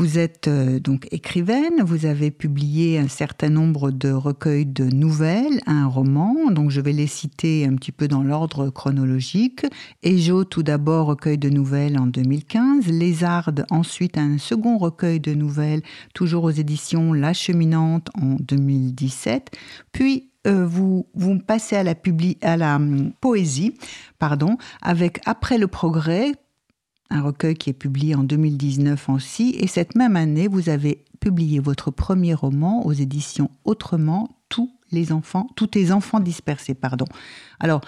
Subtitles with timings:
[0.00, 5.60] Vous êtes euh, donc écrivaine, vous avez publié un certain nombre de recueils de nouvelles,
[5.66, 9.66] un roman, donc je vais les citer un petit peu dans l'ordre chronologique.
[10.04, 15.82] Ejo, tout d'abord, recueil de nouvelles en 2015, Lézarde, ensuite un second recueil de nouvelles,
[16.14, 19.50] toujours aux éditions La Cheminante en 2017,
[19.90, 23.74] puis euh, vous, vous passez à la, hum, poésie,
[24.20, 26.34] pardon, avec Après le progrès,
[27.10, 29.56] un recueil qui est publié en 2019 aussi.
[29.58, 35.12] Et cette même année, vous avez publié votre premier roman aux éditions Autrement, tous les
[35.12, 37.06] enfants, tous tes enfants dispersés, pardon.
[37.60, 37.80] Alors,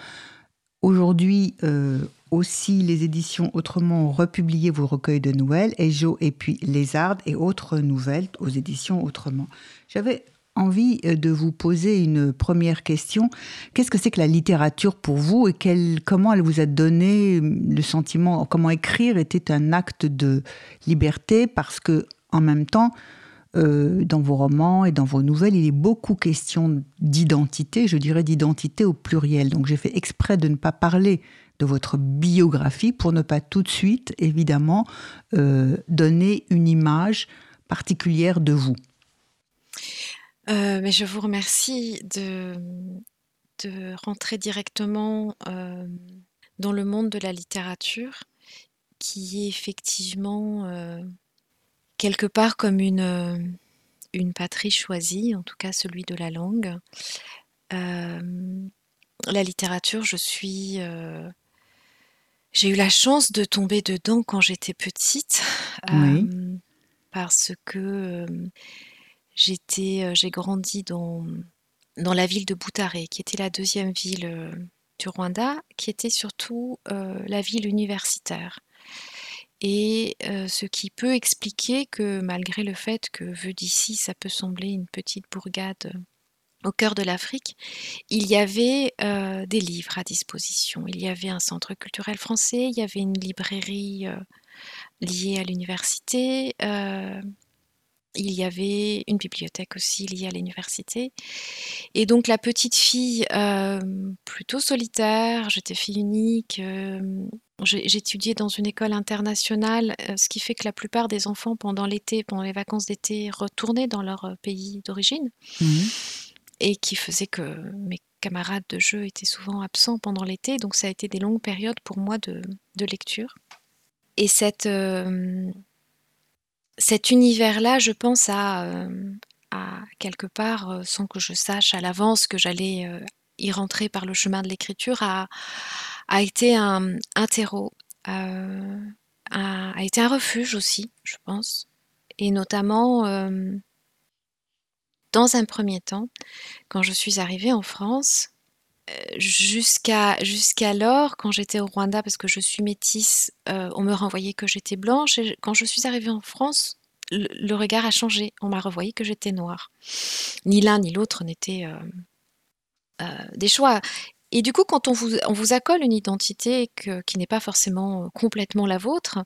[0.83, 1.99] aujourd'hui, euh,
[2.31, 7.34] aussi, les éditions Autrement ont republié vos recueils de nouvelles, Ejo et puis Lézarde et
[7.34, 9.49] autres nouvelles aux éditions Autrement.
[9.89, 10.25] J'avais
[10.61, 13.30] envie euh, de vous poser une première question.
[13.75, 15.55] Qu'est-ce que c'est que la littérature pour vous et
[16.05, 20.42] comment elle vous a donné euh, le sentiment, comment écrire était un acte de
[20.86, 22.92] liberté parce que en même temps,
[23.56, 28.22] euh, dans vos romans et dans vos nouvelles, il est beaucoup question d'identité, je dirais
[28.22, 29.48] d'identité au pluriel.
[29.48, 31.20] Donc j'ai fait exprès de ne pas parler
[31.58, 34.86] de votre biographie pour ne pas tout de suite, évidemment,
[35.88, 37.28] donner une image
[37.69, 38.77] particulière de vous.
[40.51, 42.55] Euh, mais je vous remercie de,
[43.62, 45.87] de rentrer directement euh,
[46.59, 48.25] dans le monde de la littérature,
[48.98, 51.03] qui est effectivement euh,
[51.98, 53.56] quelque part comme une,
[54.12, 56.77] une patrie choisie, en tout cas celui de la langue.
[57.71, 60.81] la littérature, je suis...
[62.53, 65.43] j'ai eu la chance de tomber dedans quand j'étais petite,
[67.12, 68.27] parce que
[69.79, 71.25] Euh, j'ai grandi dans,
[71.97, 74.53] dans la ville de Boutaré, qui était la deuxième ville euh,
[74.99, 78.61] du Rwanda, qui était surtout euh, la ville universitaire.
[79.63, 84.69] Et ce qui peut expliquer que malgré le fait que vu d'ici, ça peut sembler
[84.69, 85.93] une petite bourgade
[86.65, 87.59] au cœur de l'Afrique,
[88.09, 88.95] il y avait
[89.47, 90.87] des livres à disposition.
[90.87, 94.07] Il y avait un centre culturel français, il y avait une librairie
[95.03, 96.55] liée à l'université,
[98.15, 101.12] il y avait une bibliothèque aussi liée à l'université.
[101.94, 103.81] Et donc la petite fille, euh,
[104.25, 107.00] plutôt solitaire, j'étais fille unique, euh,
[107.62, 111.87] j'étudiais dans une école internationale, euh, ce qui fait que la plupart des enfants pendant
[111.87, 115.31] l'été, pendant les vacances d'été, retournaient dans leur pays d'origine.
[115.60, 115.81] Mmh.
[116.62, 117.43] Et qui faisait que
[117.78, 120.59] mes camarades de jeu étaient souvent absents pendant l'été.
[120.59, 122.43] Donc ça a été des longues périodes pour moi de,
[122.78, 123.34] lecture.
[124.19, 124.66] Et cette
[126.81, 128.89] cet univers-là, je pense, à, euh,
[129.99, 133.05] quelque part, euh, sans que je sache à l'avance que j'allais euh,
[133.39, 135.29] y rentrer par le chemin de l'écriture, a,
[136.21, 136.97] été un,
[137.31, 137.73] terreau,
[138.05, 141.69] a, été un refuge aussi, je pense.
[142.19, 143.31] Et notamment,
[145.12, 146.09] dans un premier temps,
[146.69, 148.30] quand je suis arrivée en France,
[149.17, 154.47] jusqu'à jusqu'alors, quand j'étais au Rwanda, parce que je suis métisse, on me renvoyait que
[154.47, 155.19] j'étais blanche.
[155.19, 156.78] Et quand je suis arrivée en France,
[157.11, 158.33] le, regard a changé.
[158.41, 159.71] On m'a revoyé que j'étais noire.
[160.47, 161.67] Ni l'un ni l'autre n'étaient
[163.34, 163.81] des choix.
[164.33, 168.11] Et du coup, quand on vous, on vous accole une identité qui n'est pas forcément
[168.15, 169.19] complètement la vôtre,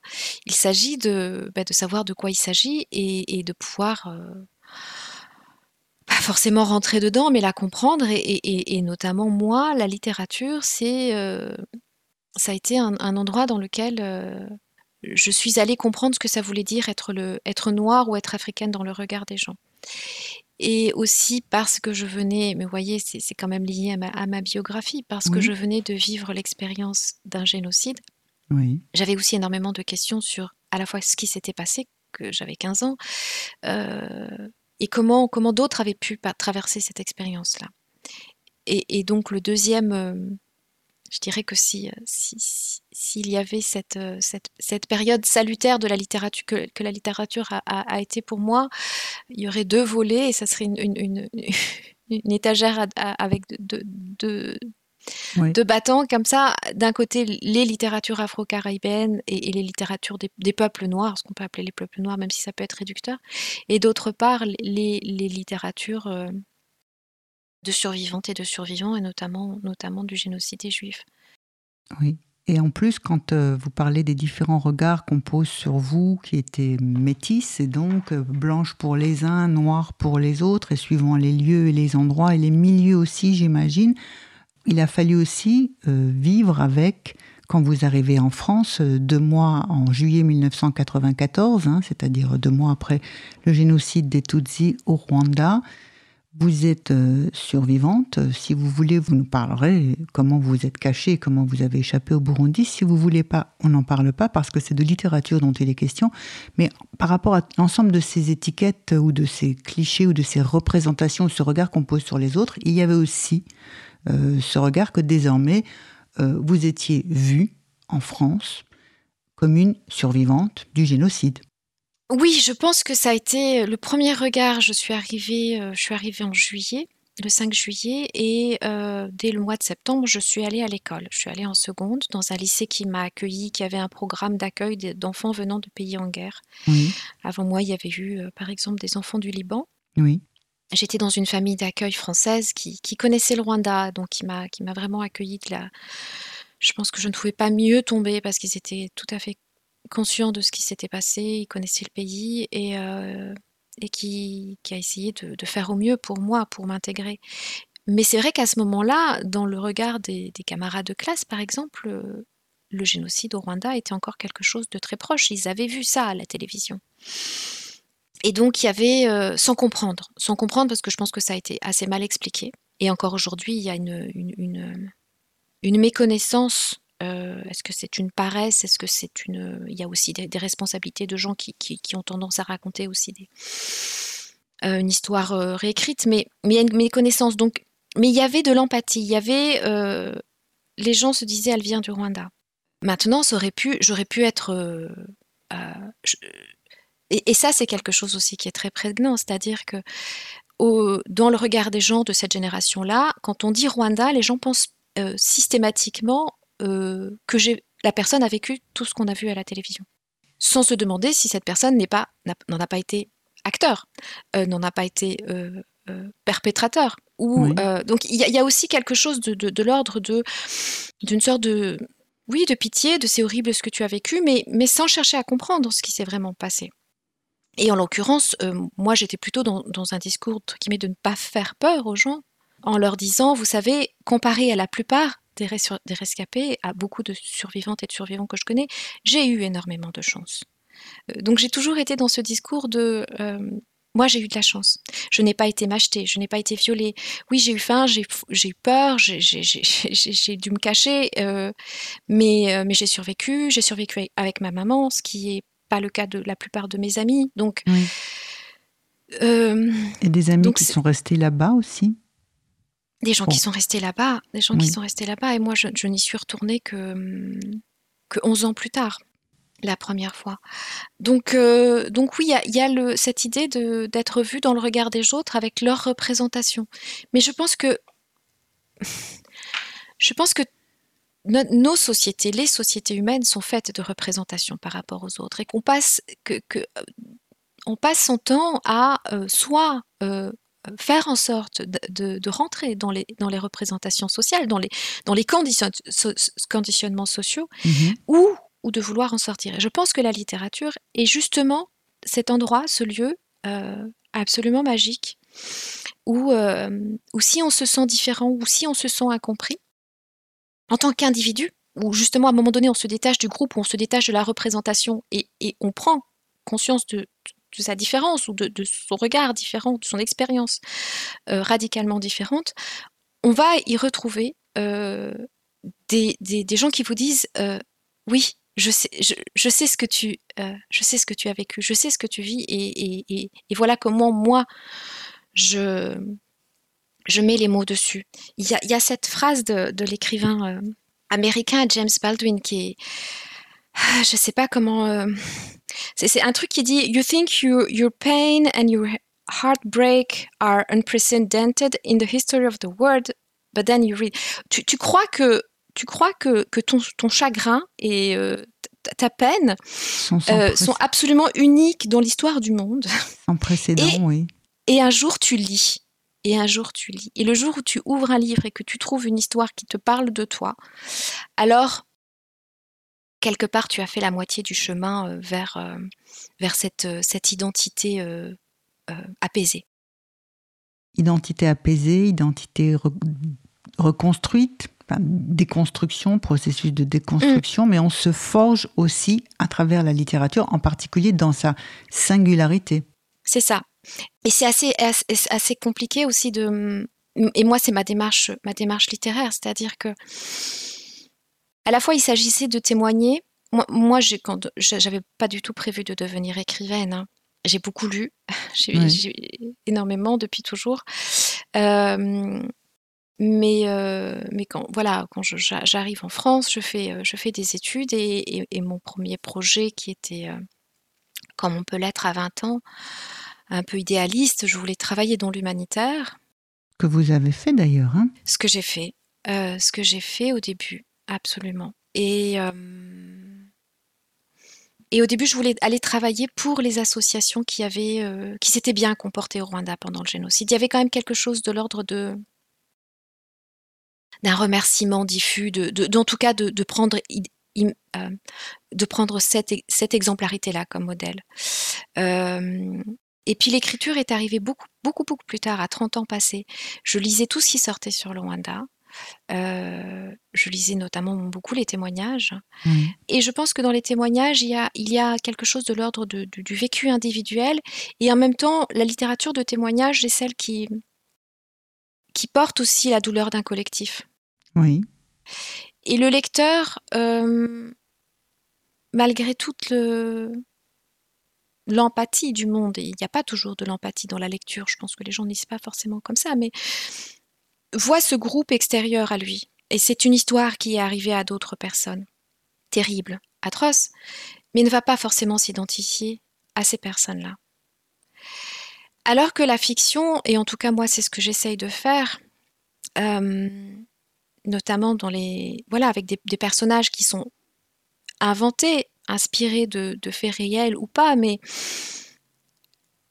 [0.45, 4.17] il s'agit de, bah, de savoir de quoi il s'agit et, de pouvoir
[6.05, 8.05] pas forcément rentrer dedans, mais la comprendre.
[8.09, 11.11] Et, notamment moi, la littérature, c'est
[12.37, 14.49] ça a été un, endroit dans lequel
[15.03, 18.35] je suis allée comprendre ce que ça voulait dire être, le, être noire ou être
[18.35, 19.55] africaine dans le regard des gens.
[20.59, 24.41] Et aussi parce que je venais, mais vous voyez, c'est quand même lié à ma,
[24.41, 27.99] biographie, parce que je venais de vivre l'expérience d'un génocide.
[28.51, 28.81] Oui.
[28.93, 32.55] J'avais aussi énormément de questions sur à la fois ce qui s'était passé, que j'avais
[32.55, 32.95] 15 ans,
[33.65, 34.47] euh,
[34.79, 37.67] et comment, comment d'autres avaient pu traverser cette expérience-là.
[38.67, 40.15] Et, donc le deuxième, euh,
[41.11, 45.87] je dirais que si, euh, s'il y avait cette, euh, cette, cette, période salutaire de
[45.87, 48.69] la littérature que, la littérature a, été pour moi,
[49.29, 51.29] il y aurait deux volets et ça serait une, une,
[52.33, 54.57] étagère avec deux
[55.37, 56.55] de, de battants comme ça.
[56.73, 61.63] D'un côté, les littératures afro-caribéennes et, les littératures des, peuples noirs, ce qu'on peut appeler
[61.63, 63.17] les peuples noirs, même si ça peut être réducteur,
[63.69, 66.27] et d'autre part, les, les littératures euh,
[67.63, 71.03] de survivantes et de survivants, et notamment, notamment du génocide des Juifs.
[71.99, 72.17] Oui.
[72.47, 76.35] Et en plus, quand euh, vous parlez des différents regards qu'on pose sur vous, qui
[76.37, 81.15] étaient métis, et donc euh, blanches pour les uns, noires pour les autres, et suivant
[81.15, 83.95] les lieux et les endroits et les milieux aussi, j'imagine,
[84.65, 87.17] il a fallu aussi euh, vivre avec,
[87.47, 93.01] quand vous arrivez en France, deux mois en juillet 1994, hein, c'est-à-dire deux mois après
[93.45, 95.61] le génocide des Tutsis au Rwanda,
[96.37, 98.19] vous êtes euh, survivante.
[98.33, 102.19] Si vous voulez, vous nous parlerez comment vous êtes cachée, comment vous avez échappé au
[102.19, 102.65] Burundi.
[102.65, 105.69] Si vous voulez pas, on n'en parle pas parce que c'est de littérature dont il
[105.69, 106.11] est question.
[106.57, 110.41] Mais par rapport à l'ensemble de ces étiquettes ou de ces clichés ou de ces
[110.41, 113.45] représentations, ce regard qu'on pose sur les autres, il y avait aussi
[114.09, 115.63] euh, ce regard que désormais
[116.19, 117.53] euh, vous étiez vue
[117.87, 118.63] en France
[119.35, 121.39] comme une survivante du génocide.
[122.11, 124.61] Oui, je pense que ça a été le premier regard.
[124.61, 126.87] Je suis arrivée, euh, je suis arrivée en juillet,
[127.23, 131.07] le 5 juillet, et dès le mois de septembre, je suis allée à l'école.
[131.11, 134.37] Je suis allée en seconde dans un lycée qui m'a accueilli, qui avait un programme
[134.37, 136.41] d'accueil d'enfants venant de pays en guerre.
[137.23, 139.65] Avant moi, il y avait eu, par exemple, des enfants du Liban.
[139.97, 140.21] Oui.
[140.75, 145.39] J'étais dans une famille d'accueil française qui, connaissait le Rwanda, donc qui m'a vraiment accueillie
[145.39, 145.69] de la.
[146.59, 149.37] Je pense que je ne pouvais pas mieux tomber parce qu'ils étaient tout à fait
[149.89, 153.33] conscient de ce qui s'était passé, il connaissait le pays et, euh,
[153.91, 157.19] qui, a essayé de, faire au mieux pour moi, pour m'intégrer.
[157.87, 162.03] Mais c'est vrai qu'à ce moment-là, dans le regard des, camarades de classe, par exemple,
[162.69, 165.31] le génocide au Rwanda était encore quelque chose de très proche.
[165.31, 166.79] Ils avaient vu ça à la télévision.
[168.23, 171.21] Et donc, il y avait, euh, sans comprendre, sans comprendre, parce que je pense que
[171.21, 172.51] ça a été assez mal expliqué.
[172.79, 174.11] Et encore aujourd'hui, il y a une,
[175.61, 179.65] une méconnaissance euh, est-ce que c'est une paresse Est-ce que c'est une.
[179.67, 181.55] Il y a aussi des, responsabilités de gens qui,
[181.95, 183.13] ont tendance à raconter aussi
[184.63, 187.35] euh, une histoire euh, réécrite, mais, mais il y a une méconnaissance.
[187.35, 187.65] Donc,
[187.97, 189.01] mais il y avait de l'empathie.
[189.01, 189.61] Il y avait.
[190.77, 192.29] les gens se disaient, elle vient du Rwanda.
[192.81, 194.89] Maintenant, j'aurais pu être.
[197.09, 199.77] Et, ça, c'est quelque chose aussi qui est très prégnant, c'est-à-dire que
[200.57, 204.37] au, dans le regard des gens de cette génération-là, quand on dit Rwanda, les gens
[204.37, 204.69] pensent
[205.17, 206.31] systématiquement
[206.61, 207.37] euh, que
[207.83, 209.83] la personne a vécu tout ce qu'on a vu à la télévision,
[210.39, 212.07] sans se demander si cette personne n'est pas
[212.47, 213.09] n'en a pas été
[213.43, 213.87] acteur,
[214.35, 215.61] euh, n'en a pas été euh,
[216.23, 216.95] perpétrateur.
[217.17, 217.53] Ou
[217.85, 220.23] donc il y, a aussi quelque chose de, l'ordre de
[221.03, 221.77] d'une sorte de
[222.27, 225.17] oui de pitié, de c'est horrible ce que tu as vécu, mais mais sans chercher
[225.17, 226.71] à comprendre ce qui s'est vraiment passé.
[227.57, 228.35] Et en l'occurrence,
[228.77, 232.21] moi j'étais plutôt dans, un discours qui met de ne pas faire peur aux gens,
[232.63, 237.83] en leur disant, vous savez, comparé à la plupart des, rescapés, à beaucoup de survivantes
[237.83, 238.67] et de survivants que je connais,
[239.03, 240.43] j'ai eu énormément de chance.
[241.11, 243.39] Euh, donc j'ai toujours été dans ce discours de euh,
[243.93, 244.79] moi j'ai eu de la chance.
[245.11, 246.95] Je n'ai pas été m'acheter, je n'ai pas été violée.
[247.31, 251.51] Oui j'ai eu faim, j'ai eu peur, j'ai dû me cacher, euh,
[252.07, 253.51] mais, mais j'ai survécu.
[253.51, 256.77] J'ai survécu avec ma maman, ce qui n'est pas le cas de la plupart de
[256.77, 257.31] mes amis.
[257.35, 257.63] Donc,
[259.21, 261.97] et des amis qui sont restés là-bas aussi?
[263.03, 265.87] Des gens qui sont restés là-bas, des gens qui sont restés là-bas, et moi je,
[265.87, 267.39] n'y suis retournée que,
[268.09, 268.99] que 11 ans plus tard,
[269.61, 270.39] la première fois.
[270.99, 274.89] Donc, euh, donc oui, il y a, le, cette idée d'être vu dans le regard
[274.89, 276.67] des autres avec leur représentation.
[277.13, 277.77] Mais je pense que
[279.97, 280.43] je pense que
[281.25, 285.61] nos sociétés, les sociétés humaines sont faites de représentation par rapport aux autres et qu'on
[285.61, 286.83] passe que, que euh,
[287.65, 289.81] on passe son temps à euh, soit
[290.79, 294.69] faire en sorte de, rentrer dans les, dans les représentations sociales, dans les,
[295.05, 297.69] dans les conditionnements sociaux, mmh
[298.07, 298.29] ou,
[298.63, 299.55] ou de vouloir en sortir.
[299.55, 301.69] Et je pense que la littérature est justement
[302.05, 303.15] cet endroit, ce lieu
[303.45, 305.19] euh, absolument magique,
[306.05, 306.69] où, euh,
[307.13, 309.57] où si on se sent différent, ou si on se sent incompris,
[310.69, 313.59] en tant qu'individu, ou justement à un moment donné on se détache du groupe, ou
[313.59, 315.27] on se détache de la représentation, et,
[315.59, 316.01] on prend
[316.43, 317.07] conscience de,
[317.57, 320.59] sa différence ou de, son regard différent, de son expérience
[321.29, 322.53] euh, radicalement différente,
[323.23, 325.13] on va y retrouver euh,
[325.87, 327.59] des, gens qui vous disent euh,
[328.07, 328.87] oui, je sais
[329.67, 334.45] ce que tu as vécu, je sais ce que tu vis, et, voilà comment moi
[335.33, 335.97] je,
[337.05, 338.05] je mets les mots dessus.
[338.37, 340.61] Il y a, cette phrase de, de l'écrivain
[341.09, 342.75] américain James Baldwin qui est
[343.75, 344.85] ah, je sais pas comment.
[344.87, 345.07] Euh,
[345.95, 348.87] c'est un truc qui dit You think you, your pain and your
[349.29, 353.11] heartbreak are unprecedented in the history of the world,
[353.53, 354.13] but then you read.
[354.49, 355.41] Tu, tu crois que
[355.73, 358.41] tu crois que, que ton, ton chagrin et euh,
[358.97, 362.85] ta peine sont, euh, sont, absolument uniques dans l'histoire du monde.
[363.25, 364.25] Sans précédent, oui.
[364.67, 365.84] Et un jour, tu lis
[366.25, 367.11] et un jour tu lis.
[367.15, 369.65] Et le jour où tu ouvres un livre et que tu trouves une histoire qui
[369.65, 370.55] te parle de toi,
[371.37, 371.85] alors
[373.21, 375.77] quelque part tu as fait la moitié du chemin euh, vers, euh,
[376.39, 378.03] vers cette, euh, cette identité
[379.21, 379.65] apaisée.
[380.97, 382.75] Identité apaisée, identité
[383.77, 387.69] reconstruite, déconstruction, processus de déconstruction, mm.
[387.69, 391.55] mais on se forge aussi à travers la littérature, en particulier dans sa
[391.89, 392.83] singularité.
[393.23, 393.63] C'est ça.
[394.23, 396.87] Et c'est assez, assez, compliqué aussi de.
[397.33, 399.89] Et moi, c'est ma démarche, ma démarche littéraire, c'est-à-dire que
[401.67, 403.23] à la fois il s'agissait de témoigner.
[403.51, 406.93] Moi, moi quand j'avais pas du tout prévu de devenir écrivaine.
[406.93, 407.05] Hein.
[407.45, 408.11] J'ai beaucoup lu,
[408.55, 409.13] j'ai
[409.65, 410.83] énormément depuis toujours.
[411.55, 412.41] Euh,
[413.19, 417.55] mais, euh, mais quand, voilà, quand j'arrive en France, je fais, euh, je fais des
[417.55, 420.39] études et, mon premier projet qui était, euh,
[421.37, 422.59] comme on peut l'être à 20 ans,
[423.49, 426.17] un peu idéaliste, je voulais travailler dans l'humanitaire.
[426.77, 427.95] Que vous avez fait d'ailleurs.
[427.95, 428.93] Hein ce que j'ai fait.
[429.25, 431.73] ce que j'ai fait au début, absolument.
[431.93, 432.37] Et,
[434.91, 438.03] et au début, je voulais aller travailler pour les associations qui, avaient,
[438.41, 440.51] qui s'étaient bien comportées au Rwanda pendant le génocide.
[440.51, 442.17] Il y avait quand même quelque chose de l'ordre de
[444.23, 446.97] d'un remerciement diffus, de, en tout cas de, prendre,
[447.57, 448.09] euh,
[448.71, 451.21] de prendre cette, cette exemplarité-là comme modèle.
[451.97, 452.83] Euh,
[453.25, 456.45] et puis l'écriture est arrivée beaucoup, beaucoup, beaucoup plus tard, à 30 ans passés.
[456.83, 458.63] Je lisais tout ce qui sortait sur le Rwanda.
[459.31, 462.33] Euh, je lisais notamment beaucoup les témoignages.
[463.07, 465.65] Et je pense que dans les témoignages, il y a, il y a quelque chose
[465.65, 467.59] de l'ordre du vécu individuel.
[467.99, 470.69] Et en même temps, la littérature de témoignage est celle qui,
[472.13, 474.03] qui porte aussi la douleur d'un collectif.
[474.55, 474.81] Oui.
[475.83, 477.71] Et le lecteur, euh,
[478.93, 479.71] malgré toute
[481.67, 484.75] l'empathie du monde, et il n'y a pas toujours de l'empathie dans la lecture, je
[484.77, 486.51] pense que les gens ne lisent pas forcément comme ça, mais
[487.73, 489.49] voit ce groupe extérieur à lui.
[489.69, 492.05] Et c'est une histoire qui est arrivée à d'autres personnes.
[492.69, 493.89] Terrible, atroce,
[494.53, 496.21] mais ne va pas forcément s'identifier
[496.55, 497.35] à ces personnes-là.
[499.05, 502.19] Alors que la fiction, et en tout cas moi c'est ce que j'essaye de faire,
[502.97, 503.75] euh,
[504.45, 507.31] notamment dans les voilà avec des, personnages qui sont
[508.19, 511.39] inventés, inspirés de, faits réels ou pas, mais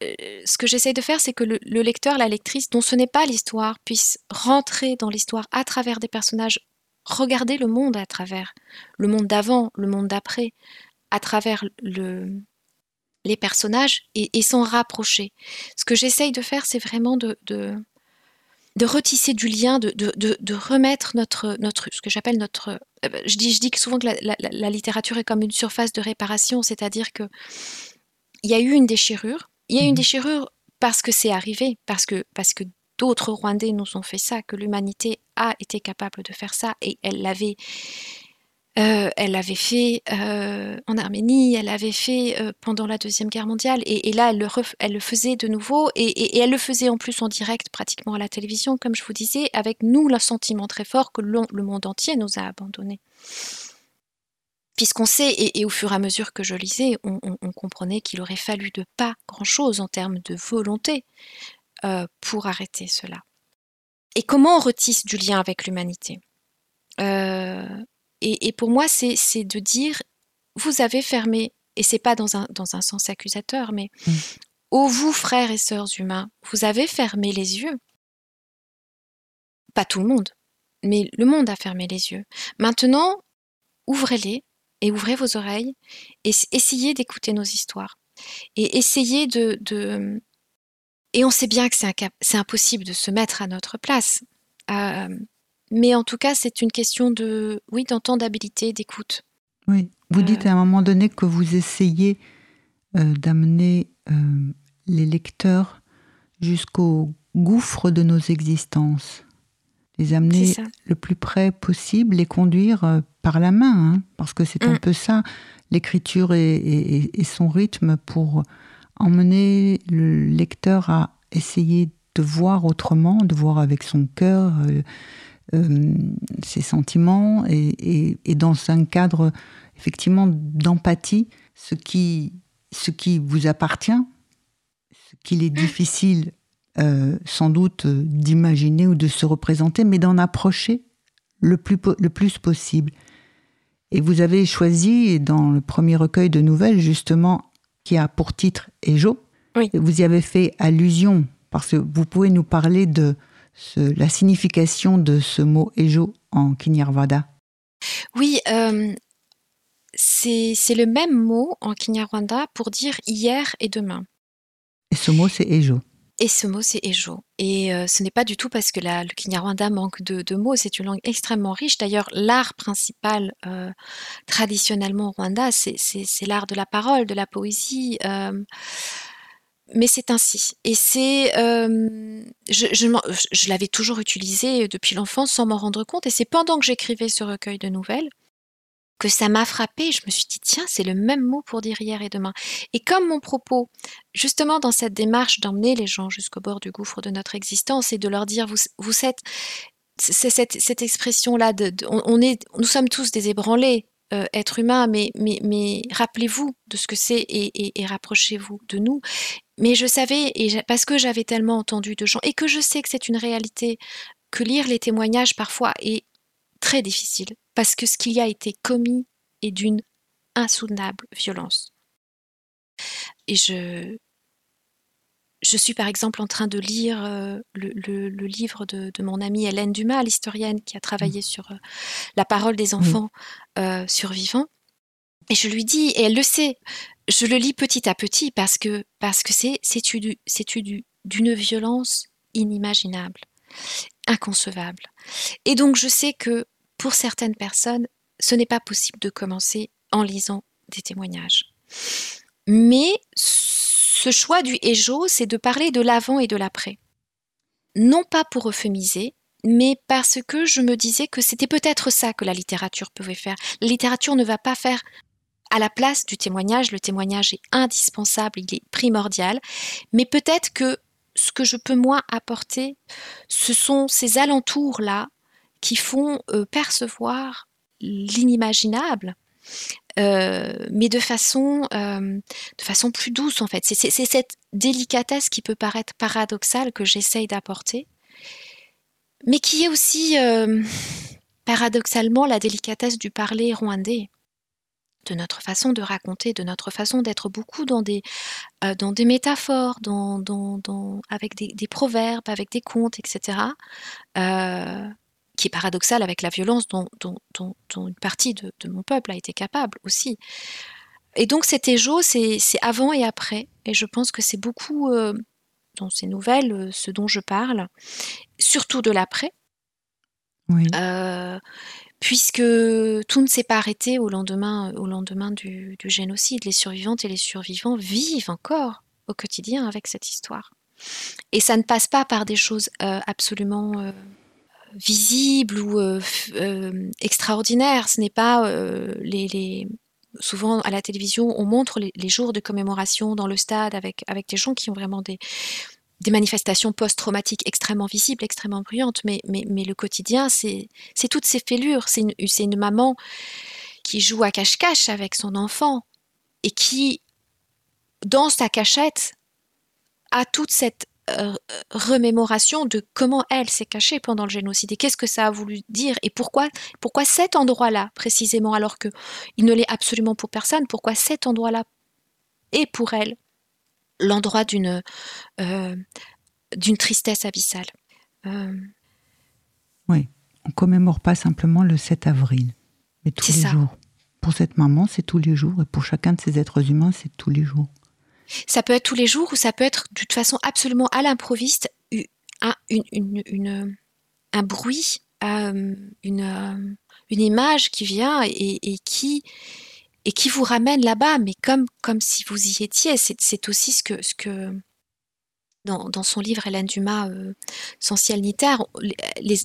[0.02, 3.06] euh, ce que j'essaye de faire, c'est que le, lecteur, la lectrice, dont ce n'est
[3.06, 6.60] pas l'histoire, puisse rentrer dans l'histoire à travers des personnages,
[7.04, 8.54] regarder le monde à travers,
[8.98, 10.52] le monde d'avant, le monde d'après,
[11.10, 12.40] à travers le,
[13.24, 15.32] les personnages et, s'en rapprocher.
[15.76, 17.36] Ce que j'essaye de faire, c'est vraiment de
[18.82, 22.80] retisser du lien, de, de, remettre notre, notre, ce que j'appelle notre...
[23.04, 26.62] Euh, je dis, je dis souvent que la, littérature est comme une surface de réparation,
[26.62, 27.24] c'est-à-dire que
[28.42, 29.48] il y a eu une déchirure.
[29.68, 29.96] Il y a eu une mhm.
[29.96, 30.50] déchirure
[30.80, 32.64] parce que c'est arrivé, parce que, parce que
[32.98, 36.98] d'autres Rwandais nous ont fait ça, que l'humanité a été capable de faire ça et
[37.02, 37.56] elle l'avait
[38.76, 43.46] euh, elle l'avait fait euh, en Arménie, elle l'avait fait euh, pendant la Deuxième Guerre
[43.46, 44.48] mondiale, et, là, elle le,
[44.80, 48.18] elle le, faisait de nouveau, et, elle le faisait en plus en direct, pratiquement à
[48.18, 51.86] la télévision, comme je vous disais, avec nous le sentiment très fort que le monde
[51.86, 52.98] entier nous a abandonnés.
[54.76, 58.34] Puisqu'on sait, et, au fur et à mesure que je lisais, on, comprenait qu'il aurait
[58.34, 61.04] fallu de pas grand-chose en termes de volonté
[62.20, 63.22] pour arrêter cela.
[64.16, 66.18] Et comment on retisse du lien avec l'humanité?
[68.24, 70.02] Et, pour moi, c'est de dire,
[70.56, 74.12] vous avez fermé, et c'est pas dans un, dans un sens accusateur, mais mmh.
[74.70, 77.76] ô vous, frères et sœurs humains, vous avez fermé les yeux.
[79.74, 80.30] Pas tout le monde,
[80.82, 82.24] mais le monde a fermé les yeux.
[82.58, 83.20] Maintenant,
[83.86, 84.44] ouvrez-les
[84.80, 85.74] et ouvrez vos oreilles
[86.24, 87.98] et essayez d'écouter nos histoires.
[88.56, 90.22] Et essayez de, de...
[91.12, 94.22] Et on sait bien que c'est impossible de se mettre à notre place.
[94.70, 95.08] Euh,
[95.70, 99.22] mais en tout cas, c'est une question de, oui, d'entendabilité, d'écoute.
[99.66, 99.90] Oui.
[100.10, 100.50] Vous dites euh.
[100.50, 102.18] à un moment donné que vous essayez
[102.96, 104.14] euh, d'amener euh,
[104.86, 105.80] les lecteurs
[106.40, 109.24] jusqu'au gouffre de nos existences,
[109.98, 110.54] les amener
[110.86, 114.80] le plus près possible, les conduire par la main, hein, parce que c'est un mm.
[114.80, 115.22] peu ça,
[115.70, 118.42] l'écriture et, son rythme pour
[119.00, 124.82] emmener le lecteur à essayer de voir autrement, de voir avec son cœur, euh,
[126.42, 129.32] ses sentiments et, dans un cadre
[129.76, 132.32] effectivement d'empathie, ce qui,
[132.72, 133.92] ce qui vous appartient,
[134.92, 136.32] ce qu'il est difficile
[136.78, 140.82] euh, sans doute d'imaginer ou de se représenter, mais d'en approcher
[141.40, 142.92] le plus, le plus possible.
[143.90, 147.42] Et vous avez choisi dans le premier recueil de nouvelles, justement,
[147.84, 149.20] qui a pour titre Ejo,
[149.72, 153.14] vous y avez fait allusion Parce que vous pouvez nous parler de
[153.76, 157.28] la signification de ce mot Ejo en Kinyarwanda.
[158.16, 158.94] Oui, euh,
[159.94, 164.04] c'est le même mot en Kinyarwanda pour dire hier et demain.
[164.90, 165.80] Et ce mot, c'est Ejo.
[166.20, 167.24] Et ce mot, c'est Ejo.
[167.38, 170.54] Et euh, ce n'est pas du tout parce que la, le Kinyarwanda manque de, mots,
[170.54, 171.78] c'est une langue extrêmement riche.
[171.78, 173.72] D'ailleurs, l'art principal, euh,
[174.26, 177.98] traditionnellement au Rwanda, c'est l'art de la parole, de la poésie.
[178.04, 178.44] Euh,
[179.74, 180.52] mais c'est ainsi.
[180.64, 182.66] Et c'est, je,
[183.32, 186.06] je l'avais toujours utilisé depuis l'enfance sans m'en rendre compte.
[186.06, 188.08] Et c'est pendant que j'écrivais ce recueil de nouvelles
[188.98, 189.92] que ça m'a frappé.
[189.92, 192.32] Je me suis dit, tiens, c'est le même mot pour dire hier et demain.
[192.72, 193.68] Et comme mon propos,
[194.12, 197.98] justement dans cette démarche d'emmener les gens jusqu'au bord du gouffre de notre existence et
[197.98, 199.18] de leur dire, vous, vous êtes,
[199.98, 204.26] c'est cette, expression-là, de, on, est, nous sommes tous des ébranlés, euh,
[204.58, 209.00] humains, mais, mais, mais rappelez-vous de ce que c'est et, et, rapprochez-vous de nous.
[209.58, 212.82] Mais je savais, et parce que j'avais tellement entendu de gens, et que je sais
[212.82, 213.78] que c'est une réalité,
[214.30, 216.04] que lire les témoignages parfois est
[216.60, 219.06] très difficile parce que ce qui y a été commis
[219.42, 219.80] est d'une
[220.34, 221.72] insoutenable violence.
[223.28, 223.96] Et je,
[225.42, 229.72] je suis par exemple en train de lire euh, le, livre de, mon amie Hélène
[229.72, 231.22] Dumas, l'historienne qui a travaillé mmh.
[231.22, 231.56] sur euh,
[232.16, 232.78] la parole des mmh.
[232.78, 233.10] enfants
[233.58, 234.46] euh, survivants.
[235.30, 236.58] Et je lui dis, et elle le sait,
[237.08, 239.82] je le lis petit à petit parce que parce que c'est c'est
[241.04, 243.20] d'une violence inimaginable,
[244.06, 244.84] inconcevable.
[245.44, 246.46] Et donc je sais que
[246.78, 247.86] pour certaines personnes,
[248.20, 251.44] ce n'est pas possible de commencer en lisant des témoignages.
[252.46, 256.78] Mais ce choix du Ejo, c'est de parler de l'avant et de l'après.
[257.76, 262.24] Non pas pour euphémiser, mais parce que je me disais que c'était peut-être ça que
[262.24, 263.36] la littérature pouvait faire.
[263.60, 264.82] La littérature ne va pas faire
[265.50, 266.72] à la place du témoignage.
[266.72, 269.40] Le témoignage est indispensable, il est primordial,
[269.92, 270.78] mais peut-être que
[271.16, 272.76] ce que je peux moins apporter,
[273.28, 275.08] ce sont ces alentours-là
[275.60, 277.48] qui font euh, percevoir
[277.80, 279.14] l'inimaginable,
[279.98, 282.18] euh, mais de façon, euh,
[282.58, 283.64] de façon plus douce en fait.
[283.64, 287.86] C'est cette délicatesse qui peut paraître paradoxale que j'essaye d'apporter,
[289.26, 290.16] mais qui est aussi
[291.44, 294.10] paradoxalement la délicatesse du parler rwandais
[295.04, 298.02] de notre façon de raconter, de notre façon d'être beaucoup dans des,
[298.78, 303.36] dans des métaphores, dans, dans, avec des, des, proverbes, avec des contes, etc
[305.36, 306.86] qui est paradoxal avec la violence dont,
[307.76, 310.18] une partie de, mon peuple a été capable aussi.
[311.16, 313.48] Et donc cet éjo, c'est avant et après.
[313.64, 315.14] Et je pense que c'est beaucoup euh,
[315.76, 317.68] dans ces nouvelles euh, ce dont je parle,
[318.38, 319.32] surtout de l'après.
[320.50, 321.38] Euh,
[322.04, 322.42] puisque
[323.08, 326.44] tout ne s'est pas arrêté au lendemain, lendemain du, génocide.
[326.44, 330.50] Les survivantes et les survivants vivent encore au quotidien avec cette histoire.
[331.32, 333.92] Et ça ne passe pas par des choses absolument
[334.74, 336.00] visible ou euh,
[336.34, 337.88] euh, extraordinaire.
[337.88, 338.94] Ce n'est pas euh,
[340.20, 344.28] Souvent à la télévision, on montre les, jours de commémoration dans le stade avec, avec
[344.28, 345.18] des gens qui ont vraiment des,
[346.04, 350.68] des manifestations post-traumatiques extrêmement visibles, extrêmement bruyantes, mais, mais, le quotidien, c'est
[351.10, 351.88] toutes ces fêlures.
[351.88, 352.94] C'est une, une, maman
[353.82, 355.86] qui joue à cache-cache avec son enfant
[356.42, 357.00] et qui,
[358.04, 359.14] dans sa cachette,
[360.10, 361.34] a toute cette euh,
[361.70, 365.60] remémoration de comment elle s'est cachée pendant le génocide et qu'est-ce que ça a voulu
[365.68, 366.48] dire et pourquoi,
[366.80, 368.88] pourquoi cet endroit-là précisément alors que
[369.36, 371.64] il ne l'est absolument pour personne, pourquoi cet endroit-là
[372.52, 373.16] est pour elle
[374.04, 374.82] l'endroit d'une
[375.40, 375.76] euh,
[376.56, 377.66] d'une tristesse abyssale.
[378.26, 378.56] Euh,
[379.88, 380.08] oui,
[380.44, 382.54] on commémore pas simplement le 7 avril,
[383.04, 383.76] mais tous les jours.
[384.20, 387.14] Pour cette maman, c'est tous les jours et pour chacun de ces êtres humains, c'est
[387.16, 387.68] tous les jours.
[388.46, 391.70] Ça peut être tous les jours ou ça peut être de façon absolument à l'improviste
[392.40, 393.76] un, une,
[394.32, 396.76] un bruit, euh, une,
[397.10, 399.22] une, image qui vient et, qui,
[400.04, 402.96] et qui vous ramène là-bas, mais comme, comme si vous y étiez.
[402.96, 404.54] C'est aussi ce que, ce que
[405.64, 407.32] dans, son livre Hélène Dumas, euh,
[407.80, 408.64] Sans ni terre,
[409.20, 409.38] les,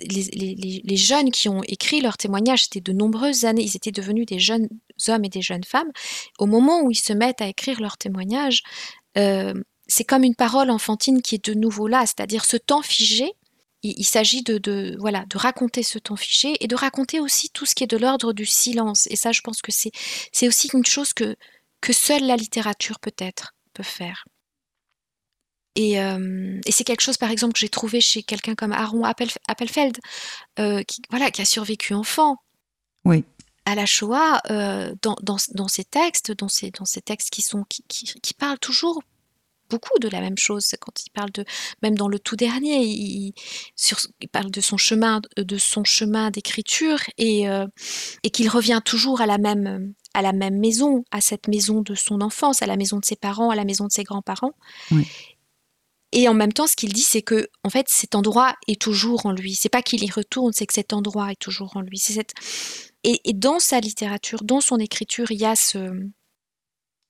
[0.84, 4.39] les, jeunes qui ont écrit leur témoignage, c'était de nombreuses années, ils étaient devenus des
[4.39, 4.67] jeunes
[5.08, 5.91] hommes et des jeunes femmes.
[6.38, 8.63] Au moment où ils se mettent à écrire leur témoignage,
[9.17, 9.54] euh,
[9.88, 13.32] c'est comme une parole enfantine qui est de nouveau là, c'est-à-dire ce temps figé.
[13.81, 17.75] Il, s'agit de, voilà, de raconter ce temps figé et de raconter aussi tout ce
[17.75, 19.07] qui est de l'ordre du silence.
[19.07, 21.37] Et ça, je pense que c'est aussi une chose que,
[21.79, 24.25] que seule la littérature peut-être peut faire.
[25.77, 29.97] Euh, et, c'est quelque chose, par exemple, que j'ai trouvé chez quelqu'un comme Aaron Appelfeld,
[30.59, 32.37] euh, qui, voilà, qui a survécu enfant.
[33.05, 33.23] Oui.
[33.65, 37.41] À la Shoah, euh, dans, dans, dans, ces textes, dans ces, dans ces textes qui,
[37.41, 39.01] sont, qui, qui, parlent toujours
[39.69, 40.65] beaucoup de la même chose.
[40.79, 41.45] Quand il parle de,
[41.82, 43.34] même dans le tout dernier, il,
[44.32, 47.45] parle de son chemin, de son chemin d'écriture et,
[48.23, 51.95] et qu'il revient toujours à la même à la même maison, à cette maison de
[51.95, 54.53] son enfance, à la maison de ses parents, à la maison de ses grands-parents.
[56.12, 59.25] Et en même temps, ce qu'il dit, c'est que en fait, cet endroit est toujours
[59.25, 59.53] en lui.
[59.53, 61.99] C'est pas qu'il y retourne, c'est que cet endroit est toujours en lui.
[61.99, 62.34] C'est cette...
[63.03, 66.10] et, dans sa littérature, dans son écriture, il y a ce,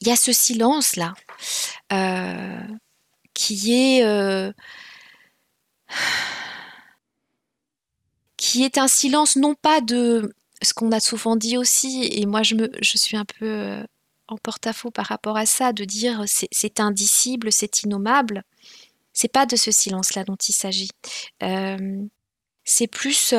[0.01, 1.13] il y a ce silence là,
[1.93, 2.61] euh,
[3.33, 4.51] qui est euh,
[8.37, 12.43] qui est un silence non pas de ce qu'on a souvent dit aussi, et moi
[12.43, 13.83] je, me, je suis un peu euh,
[14.27, 18.43] en porte-à-faux par rapport à ça, de dire c'est indicible, c'est innommable.
[19.13, 20.89] C'est pas de ce silence-là dont il s'agit.
[22.63, 23.33] C'est plus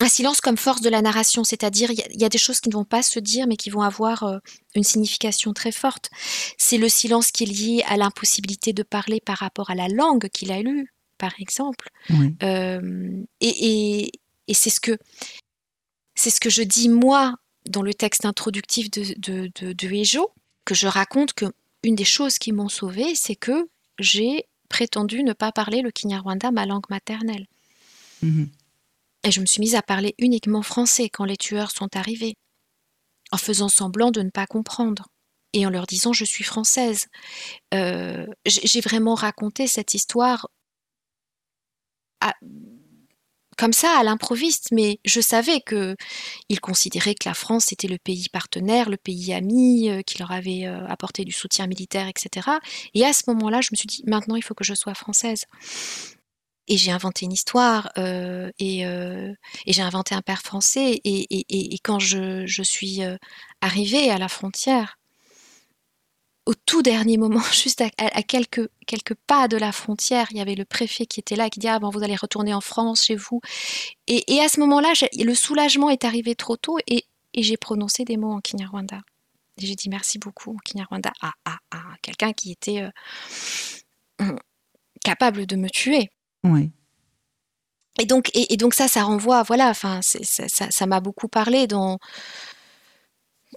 [0.00, 2.74] un silence comme force de la narration, c'est-à-dire il y, a des choses qui ne
[2.74, 4.40] vont pas se dire mais qui vont avoir
[4.74, 6.10] une signification très forte.
[6.56, 10.28] C'est le silence qui est lié à l'impossibilité de parler par rapport à la langue
[10.28, 11.90] qu'il a lue, par exemple.
[13.40, 14.10] et,
[14.48, 14.96] et c'est ce que
[16.14, 17.36] c'est ce que je dis moi
[17.68, 20.26] dans le texte introductif de, de, de,
[20.64, 21.46] que je raconte que
[21.82, 26.50] une des choses qui m'ont sauvée, c'est que j'ai prétendu ne pas parler le Kinyarwanda,
[26.50, 27.46] ma langue maternelle.
[28.22, 28.50] Mhm.
[29.24, 32.36] Et je me suis mise à parler uniquement français quand les tueurs sont arrivés,
[33.32, 35.08] en faisant semblant de ne pas comprendre
[35.52, 37.06] et en leur disant je suis française.
[37.74, 40.48] Euh, j'ai vraiment raconté cette histoire
[43.60, 45.94] comme ça à l'improviste, mais je savais que
[46.48, 50.30] il considérait que la France était le pays partenaire, le pays ami, euh, qui leur
[50.32, 52.48] avait euh, apporté du soutien militaire, etc.
[52.94, 55.44] Et à ce moment-là, je me suis dit maintenant il faut que je sois française.
[56.70, 58.86] Et j'ai inventé une histoire euh, et,
[59.66, 61.00] j'ai inventé un père français.
[61.04, 63.00] Et, quand je, suis
[63.60, 64.96] arrivée à la frontière,
[66.46, 68.68] au tout dernier moment, juste à, quelques,
[69.26, 71.80] pas de la frontière, il y avait le préfet qui était là, qui dit Ah,
[71.80, 73.40] bon, vous allez retourner en France, chez vous.
[74.06, 77.04] Et, à ce moment-là, le soulagement est arrivé trop tôt et,
[77.36, 79.00] j'ai prononcé des mots en Kinyarwanda.
[79.58, 82.88] Et j'ai dit merci beaucoup en Kinyarwanda à, à, quelqu'un qui était
[84.20, 84.36] euh,
[85.04, 86.10] capable de me tuer.
[86.44, 86.70] Oui.
[87.98, 91.98] Et donc, et, donc ça, ça renvoie, voilà, enfin, ça m'a beaucoup parlé dans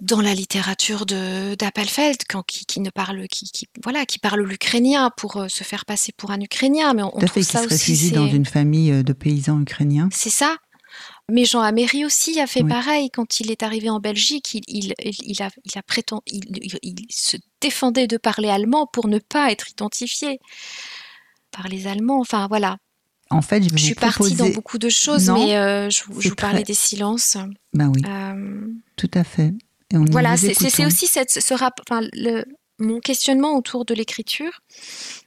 [0.02, 5.36] dans la littérature d'Appelfeld, qui, qui, ne parle, qui, qui voilà, qui parle l'ukrainien pour
[5.36, 8.10] euh, se faire passer pour un ukrainien, mais on, trouve ça se aussi.
[8.10, 10.08] dans une famille euh, de paysans ukrainiens.
[10.12, 10.56] C'est ça.
[11.30, 14.54] Mais Jean Améry aussi a fait pareil quand il est arrivé en Belgique.
[14.54, 16.42] Il, il, il a, il a prétend, il,
[16.82, 20.38] il, se défendait de parler allemand pour ne pas être identifié
[21.54, 22.20] par les Allemands.
[22.20, 22.76] Enfin voilà.
[23.30, 26.62] En fait, je, je suis partie dans beaucoup de choses, mais euh, je, vous parlais
[26.62, 27.36] des silences.
[27.72, 28.02] Ben oui.
[28.96, 29.54] Tout à fait
[30.10, 31.54] voilà, c'est aussi cette, ce
[32.14, 32.44] le,
[32.78, 34.60] mon questionnement autour de l'écriture.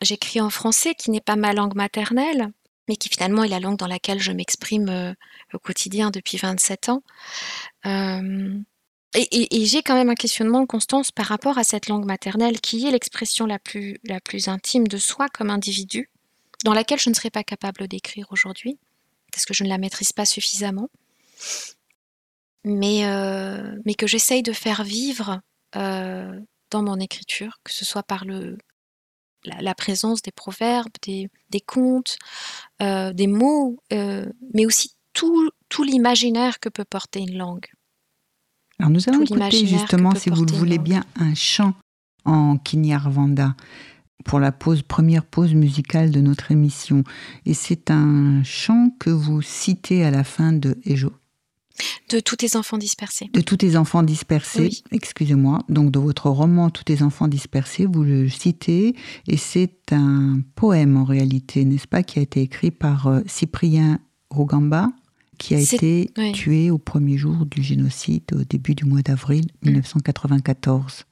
[0.02, 2.52] J'écris en français, qui n'est pas ma langue maternelle,
[2.88, 5.14] mais qui finalement est la langue dans laquelle je m'exprime euh,
[5.54, 7.04] au quotidien depuis 27 ans.
[7.86, 8.54] Euh,
[9.14, 12.92] et, j'ai quand même un questionnement, Constance, par rapport à cette langue maternelle, qui est
[12.92, 16.12] l'expression la plus, la plus intime de soi comme individu,
[16.64, 18.78] dans laquelle je ne serais pas capable d'écrire aujourd'hui,
[19.32, 20.90] parce que je ne la maîtrise pas suffisamment.
[22.64, 25.42] Mais, euh, mais que j'essaye de faire vivre
[25.76, 26.40] euh,
[26.72, 28.58] dans mon écriture, que ce soit par le,
[29.46, 32.18] la, présence des proverbes, des, des contes,
[32.82, 37.68] euh, des mots, mais aussi tout, tout l'imaginaire que peut porter une langue.
[38.80, 41.74] Alors nous allons écouter justement, si vous le voulez bien, un chant
[42.26, 43.56] en Kinyarwanda
[44.28, 47.04] pour la pause, première pause musicale de notre émission.
[47.46, 51.14] Et c'est un chant que vous citez à la fin de Ejo.
[52.10, 53.30] De tous tes enfants dispersés.
[53.34, 55.64] De tous tes enfants dispersés, excusez-moi.
[55.70, 58.96] Donc de votre roman Tous tes enfants dispersés, vous le citez,
[59.28, 64.00] et c'est un poème en réalité, n'est-ce pas, qui a été écrit par euh, Cyprien
[64.30, 64.90] Rogamba,
[65.38, 71.06] qui a été tué au premier jour du génocide, au début du mois d'avril 1994.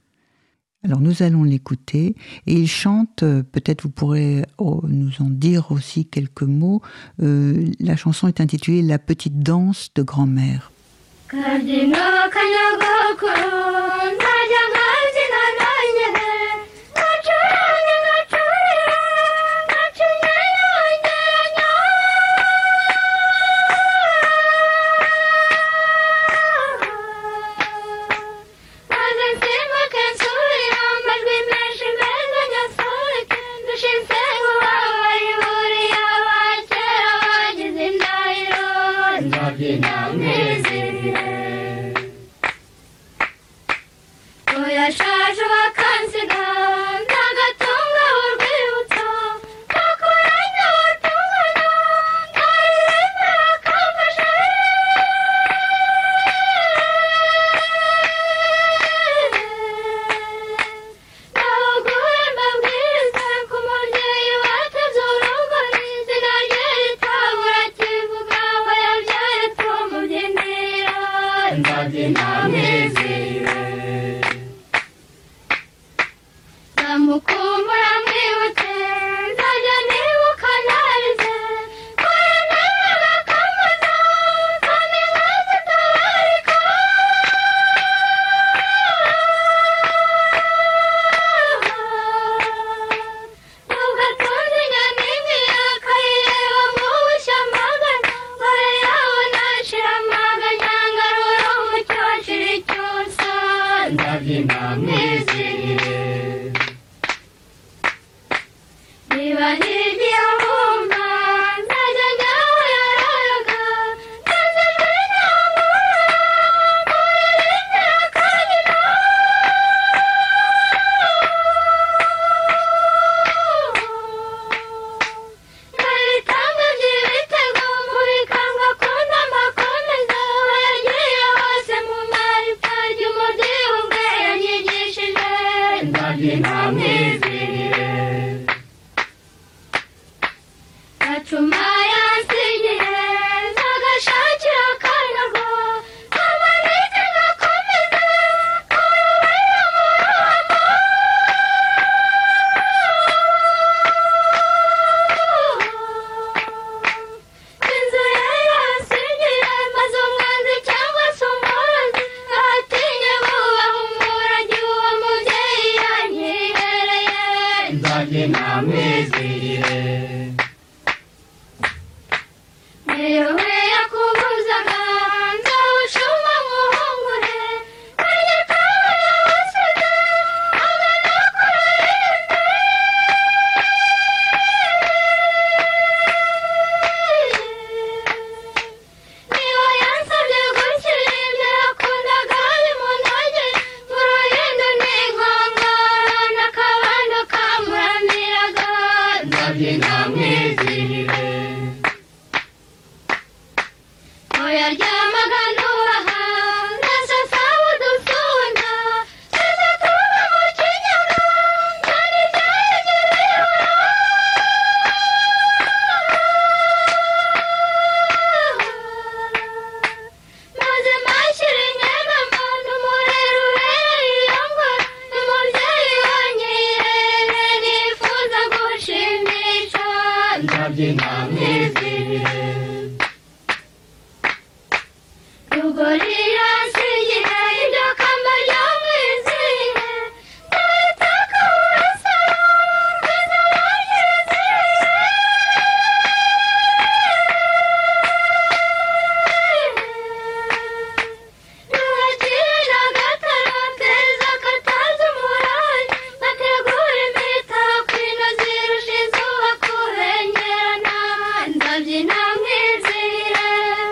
[0.85, 5.71] Alors nous allons l'écouter et il chante, euh, peut-être vous pourrez oh, nous en dire
[5.71, 6.83] aussi quelques mots.
[7.23, 10.71] Euh, la chanson est intitulée La petite danse de grand-mère.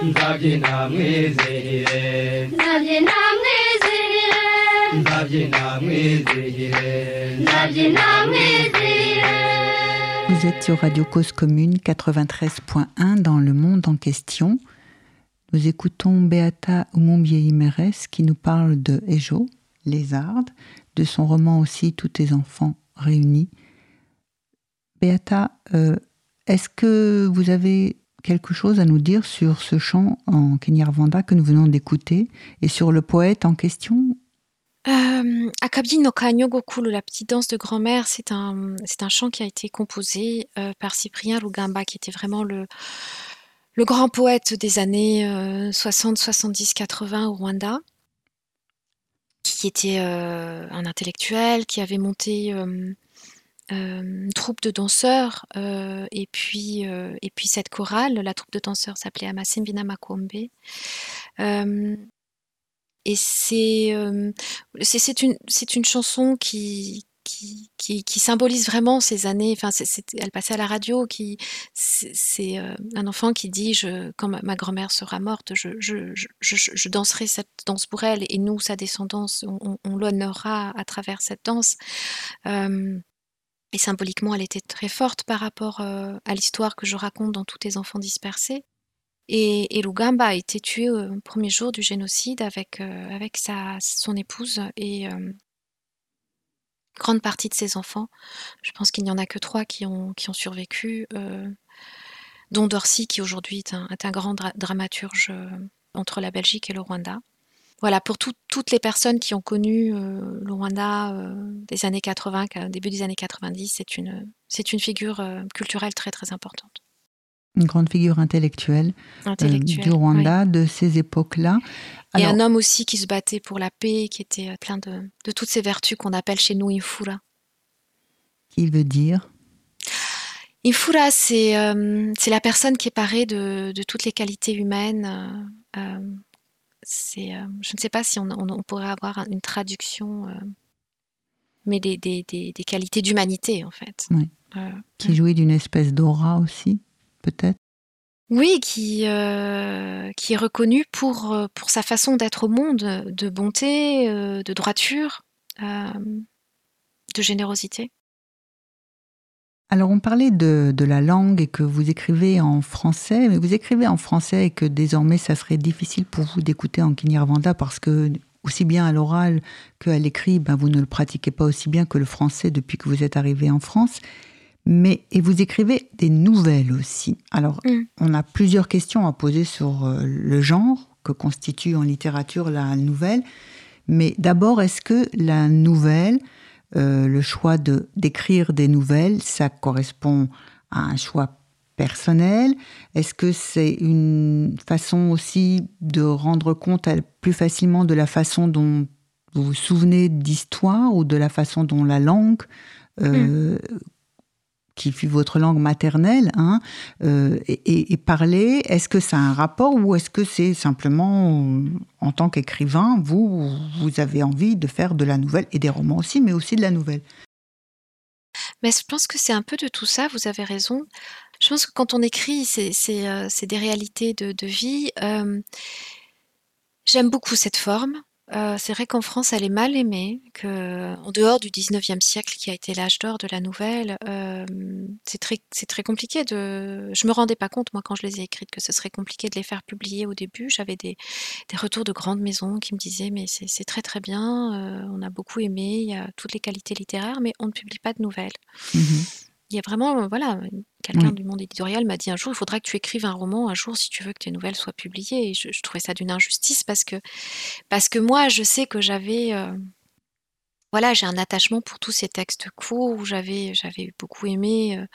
[0.04, 0.10] Vous
[10.46, 14.60] êtes sur Radio Cause Commune 93.1 dans le monde en question.
[15.54, 19.46] Nous écoutons Beata Umumbieimeres qui nous parle de Ejo,
[19.86, 20.50] Lézarde,
[20.98, 23.48] de son roman aussi Tous tes enfants réunis.
[25.02, 25.96] Beata, euh,
[26.46, 31.36] est-ce que vous avez quelque chose à nous dire sur ce chant en Kenyarvanda que
[31.36, 32.30] nous venons d'écouter
[32.62, 34.18] et sur le poète en question?
[34.88, 38.76] Euh, Akabi no Kanyogokulu, la petite danse de grand-mère, c'est un,
[39.10, 42.66] chant qui a été composé euh, par Cyprien Rugamba, qui était vraiment le,
[43.76, 47.80] le grand poète des années 60, 70, 80 au Rwanda,
[49.44, 52.54] qui était euh, un intellectuel, qui avait monté
[54.36, 59.84] troupe de danseurs, et, puis, et puis cette chorale, la troupe de danseurs s'appelait Amasimbina
[59.84, 60.32] Makombe.
[63.06, 65.38] Et c'est une,
[65.76, 67.70] une chanson qui, qui,
[68.04, 69.54] qui, symbolise vraiment ces années.
[69.58, 69.70] Enfin,
[70.18, 71.06] elle passait à la radio.
[71.06, 71.38] Qui
[71.74, 72.58] c'est
[72.96, 77.50] un enfant qui dit je, quand ma, grand-mère sera morte, je, je, je, danserai cette
[77.66, 81.76] danse pour elle et nous, sa descendance, on, l'honorera à travers cette danse.
[83.74, 87.58] Et symboliquement, elle était très forte par rapport à l'histoire que je raconte dans Tous
[87.58, 88.64] tes enfants dispersés.
[89.30, 93.78] Et, et, Lugamba a été tué au premier jour du génocide avec, euh, avec sa,
[93.80, 95.32] son épouse et euh,
[97.00, 98.10] grande partie de ses enfants.
[98.64, 101.50] Je pense qu'il n'y en a que trois qui ont, qui ont survécu, euh,
[102.52, 105.32] dont Dorcy, qui aujourd'hui est un grand dramaturge
[105.94, 107.20] entre la Belgique et le Rwanda.
[107.84, 111.14] Voilà, pour toutes les personnes qui ont connu le Rwanda
[111.68, 115.22] des années 80, début des années 90, c'est une, c'est une figure
[115.54, 116.84] culturelle très très importante
[117.56, 118.94] une grande figure intellectuelle,
[119.28, 121.60] euh, du Rwanda, de ces époques-là.
[122.18, 125.10] Et un homme aussi qui se battait pour la paix, qui était euh, plein de,
[125.26, 127.20] de toutes ces vertus qu'on appelle chez nous Infura.
[128.50, 129.30] Qui veut dire
[130.66, 135.52] Infura, c'est euh, c'est la personne qui est parée de, de toutes les qualités humaines.
[136.86, 140.26] C'est, je ne sais pas si on, on, pourrait avoir une traduction,
[141.66, 144.08] mais des, des, des, des, qualités d'humanité en fait.
[144.12, 144.30] Oui.
[144.98, 146.82] qui jouit d'une espèce d'aura aussi
[147.22, 147.58] peut-être
[148.30, 153.30] oui, qui, euh, qui est reconnu pour, euh, pour sa façon d'être au monde, de
[153.30, 155.22] bonté, euh, de droiture,
[155.60, 157.92] de générosité.
[159.74, 163.56] Alors on parlait de, de, la langue et que vous écrivez en français, mais vous
[163.56, 167.80] écrivez en français et que désormais ça serait difficile pour vous d'écouter en Kinyarwanda parce
[167.80, 168.12] que
[168.44, 169.42] aussi bien à l'oral
[169.80, 172.88] qu'à l'écrit, ben, vous ne le pratiquez pas aussi bien que le français depuis que
[172.88, 174.00] vous êtes arrivé en France.
[174.68, 177.18] Mais, et vous écrivez des nouvelles aussi.
[177.32, 177.82] Alors, mm.
[178.00, 182.76] on a plusieurs questions à poser sur euh, le genre que constitue en littérature la
[182.76, 183.24] nouvelle.
[183.88, 186.20] Mais d'abord, est-ce que la nouvelle,
[186.76, 190.28] euh, le choix de d'écrire des nouvelles, ça correspond
[190.72, 191.38] à un choix
[191.76, 192.54] personnel
[192.96, 196.88] Est-ce que c'est une façon aussi de rendre compte
[197.22, 198.88] plus facilement de la façon dont
[199.34, 202.44] vous vous souvenez d'histoire ou de la façon dont la langue
[203.02, 203.60] euh, mm.
[204.76, 206.60] Qui fut votre langue maternelle, hein,
[207.04, 211.62] euh, et, parler, est-ce que ça a un rapport ou est-ce que c'est simplement,
[212.00, 215.98] en tant qu'écrivain, vous, vous avez envie de faire de la nouvelle, et des romans
[215.98, 217.02] aussi, mais aussi de la nouvelle?
[218.62, 220.82] Mais je pense que c'est un peu de tout ça, vous avez raison.
[221.40, 222.72] Je pense que quand on écrit, c'est
[223.08, 224.92] euh, des réalités de, vie.
[225.02, 225.42] Euh,
[226.86, 228.02] j'aime beaucoup cette forme.
[228.36, 232.50] Euh, c'est vrai qu'en France, elle est mal aimée, qu'en dehors du 19e siècle, qui
[232.50, 234.46] a été l'âge d'or de la nouvelle, euh,
[235.06, 236.90] c'est très, très compliqué de.
[236.94, 239.30] Je me rendais pas compte, moi, quand je les ai écrites, que ce serait compliqué
[239.30, 240.50] de les faire publier au début.
[240.50, 240.98] J'avais des,
[241.50, 245.02] des retours de grandes maisons qui me disaient Mais c'est très très bien, euh, on
[245.02, 247.94] a beaucoup aimé, il y a toutes les qualités littéraires, mais on ne publie pas
[247.94, 248.34] de nouvelles.
[248.74, 248.80] Mmh
[249.54, 250.40] il y a vraiment, voilà,
[250.84, 253.50] quelqu'un du monde éditorial m'a dit un jour, il faudra que tu écrives un roman
[253.50, 255.30] un jour si tu veux que tes nouvelles soient publiées.
[255.30, 256.96] Et je, trouvais ça d'une injustice parce que,
[257.70, 259.56] parce que moi, je sais que j'avais, euh,
[260.72, 264.80] voilà, j'ai un attachement pour tous ces textes courts où j'avais, j'avais beaucoup aimé.
[264.80, 264.86] Euh,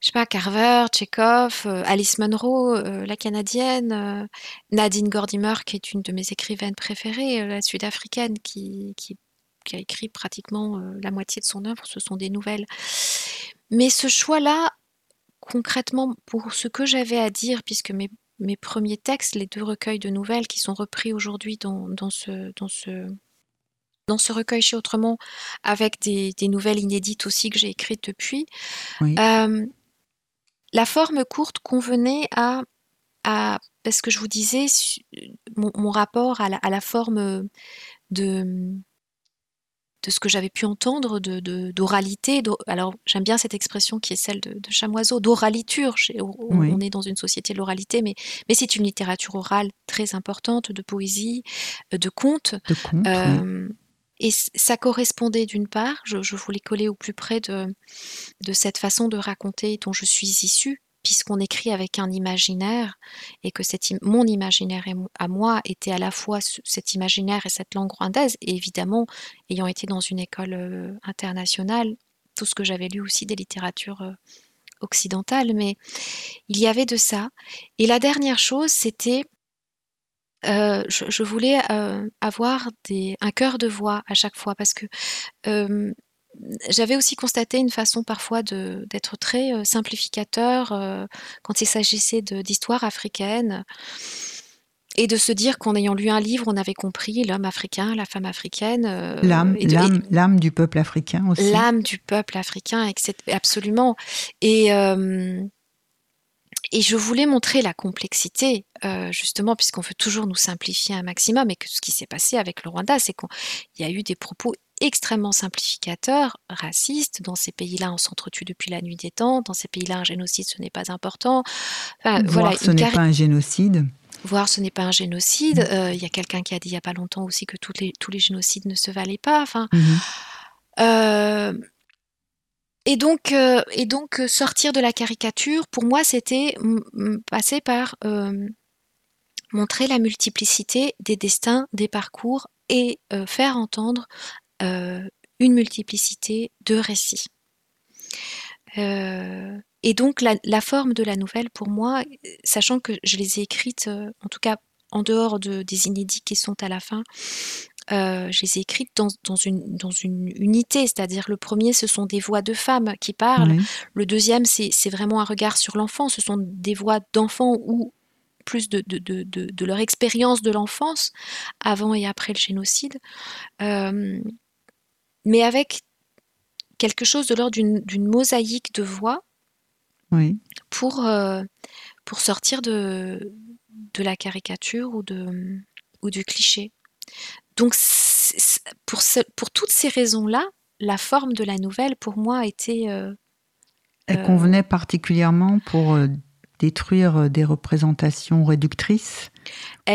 [0.00, 4.28] je sais pas, Carver, Tchekhov, euh, Alice Munro, la canadienne,
[4.70, 9.18] Nadine Gordimer, qui est une de mes écrivaines préférées, la sud-africaine, qui, qui,
[9.64, 12.66] qui, a écrit pratiquement la moitié de son œuvre, ce sont des nouvelles.
[13.70, 14.70] Mais ce choix-là,
[15.40, 19.98] concrètement, pour ce que j'avais à dire, puisque mes, mes, premiers textes, les deux recueils
[19.98, 23.08] de nouvelles qui sont repris aujourd'hui dans, dans, ce, dans, ce,
[24.06, 25.18] dans ce recueil chez Autrement,
[25.62, 28.46] avec des, des nouvelles inédites aussi que j'ai écrites depuis,
[29.02, 29.66] euh,
[30.72, 32.62] la forme courte convenait à,
[33.24, 34.66] à, parce que je vous disais,
[35.56, 37.48] mon, mon rapport à la, à la forme
[38.10, 38.80] de
[40.04, 42.42] de ce que j'avais pu entendre d'oralité.
[42.42, 45.94] De, alors j'aime bien cette expression qui est celle de, Chamoiseau, d'oraliture.
[46.18, 48.14] On, est dans une société de l'oralité, mais,
[48.48, 51.42] mais c'est une littérature orale très importante, de poésie,
[51.92, 52.54] euh, de contes.
[53.06, 53.68] Euh,
[54.20, 57.74] et ça correspondait d'une part, je, je, voulais coller au plus près de,
[58.44, 62.98] de cette façon de raconter dont je suis issue, puisqu'on écrit avec un imaginaire
[63.44, 63.62] et que
[64.02, 64.84] mon imaginaire
[65.18, 69.06] à moi était à la fois cet imaginaire et cette langue rwandaise, et évidemment,
[69.50, 71.94] ayant été dans une école euh, internationale,
[72.34, 74.12] tout ce que j'avais lu aussi des littératures euh,
[74.80, 75.76] occidentales, mais
[76.48, 77.28] il y avait de ça.
[77.78, 79.24] Et la dernière chose, c'était
[80.46, 81.58] euh, je, voulais
[82.20, 84.86] avoir un cœur de voix à chaque fois parce que
[86.68, 91.06] j'avais aussi constaté une façon parfois d'être très euh, simplificateur euh,
[91.42, 93.64] quand il s'agissait d'histoire africaine
[94.96, 98.04] et de se dire qu'en ayant lu un livre, on avait compris l'homme africain, la
[98.04, 98.86] femme africaine.
[98.86, 101.50] Euh, l'âme, du peuple africain aussi.
[101.50, 102.88] L'âme du peuple africain,
[103.32, 103.96] absolument.
[104.40, 104.68] Et,
[106.72, 108.66] et je voulais montrer la complexité,
[109.10, 112.62] justement, puisqu'on veut toujours nous simplifier un maximum, et que ce qui s'est passé avec
[112.62, 113.28] le Rwanda, c'est qu'il
[113.80, 117.22] y a eu des propos extrêmement simplificateur, raciste.
[117.22, 119.42] Dans ces pays-là, on s'entretue depuis la nuit des temps.
[119.42, 121.42] Dans ces pays-là, un génocide, ce n'est pas important.
[122.04, 123.86] Voir, voilà, ce n'est pas un génocide.
[124.24, 125.60] Voir, ce n'est pas un génocide.
[125.60, 125.72] Mm.
[125.72, 127.56] Euh, il y a quelqu'un qui a dit il n'y a pas longtemps aussi que
[127.56, 129.42] toutes les, tous les génocides ne se valaient pas.
[129.42, 130.00] Enfin, mm-hmm.
[130.80, 131.58] euh,
[132.86, 136.56] et donc, euh, et donc, sortir de la caricature, pour moi, c'était
[137.30, 137.96] passer par
[139.52, 144.06] montrer la multiplicité des destins, des parcours et faire entendre
[144.62, 145.02] euh,
[145.40, 147.26] une multiplicité de récits.
[148.78, 152.02] Euh, et donc la, forme de la nouvelle, pour moi,
[152.44, 154.56] sachant que je les ai écrites, euh, en tout cas
[154.92, 157.02] en dehors de, des inédits qui sont à la fin,
[157.90, 162.20] je les ai écrites dans, une, dans une unité, c'est-à-dire le premier, ce sont des
[162.20, 163.56] voix de femmes qui parlent,
[163.92, 167.92] le deuxième, c'est vraiment un regard sur l'enfant, ce sont des voix d'enfants ou
[168.44, 171.12] plus de, de, de, de leur expérience de l'enfance,
[171.60, 172.98] avant et après le génocide
[175.24, 175.82] mais avec
[176.78, 179.22] quelque chose de l'ordre d'une mosaïque de voix
[180.70, 181.42] pour, euh,
[182.04, 183.32] pour sortir de,
[183.94, 185.60] de la caricature ou, de,
[186.02, 186.72] ou du cliché.
[187.56, 187.74] Donc,
[188.86, 189.00] pour,
[189.36, 190.44] pour toutes ces raisons-là,
[190.80, 192.90] la forme de la nouvelle, pour moi, été...
[192.90, 193.14] Euh,
[194.06, 196.08] Elle convenait particulièrement pour euh,
[196.58, 199.30] détruire euh, des représentations réductrices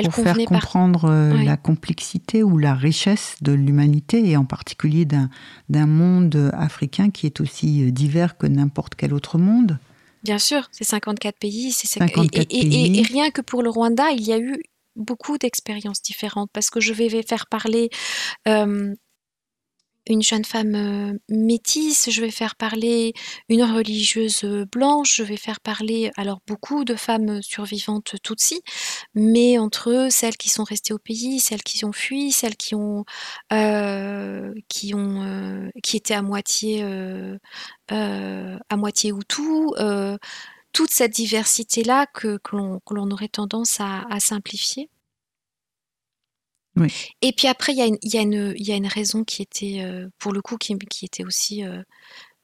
[0.04, 5.86] pour faire comprendre euh, la complexité ou la richesse de l'humanité et en particulier d'un
[5.86, 9.80] monde africain qui est aussi euh, divers que n'importe quel autre monde.
[10.24, 11.72] Bien sûr, c'est 54 pays.
[11.72, 13.00] 54 et, pays.
[13.00, 14.62] Et, rien que pour le Rwanda, il y a eu
[14.98, 17.90] beaucoup d'expériences différentes parce que je vais faire parler
[20.10, 23.14] une jeune femme euh, métisse, je vais faire parler
[23.48, 28.62] une religieuse euh, blanche, je vais faire parler alors beaucoup de femmes survivantes tutsi,
[29.14, 32.76] mais entre eux, celles qui sont restées au pays, celles qui ont fui, celles qui
[32.76, 33.06] ont
[33.54, 36.84] euh, qui ont qui étaient à moitié
[37.90, 39.44] à moitié Hutu,
[40.74, 44.90] toute cette diversité là que, que l'on aurait tendance à simplifier.
[47.22, 50.76] Et puis après, il y, a une, raison qui était, euh, pour le coup, qui,
[51.04, 51.82] était aussi, euh,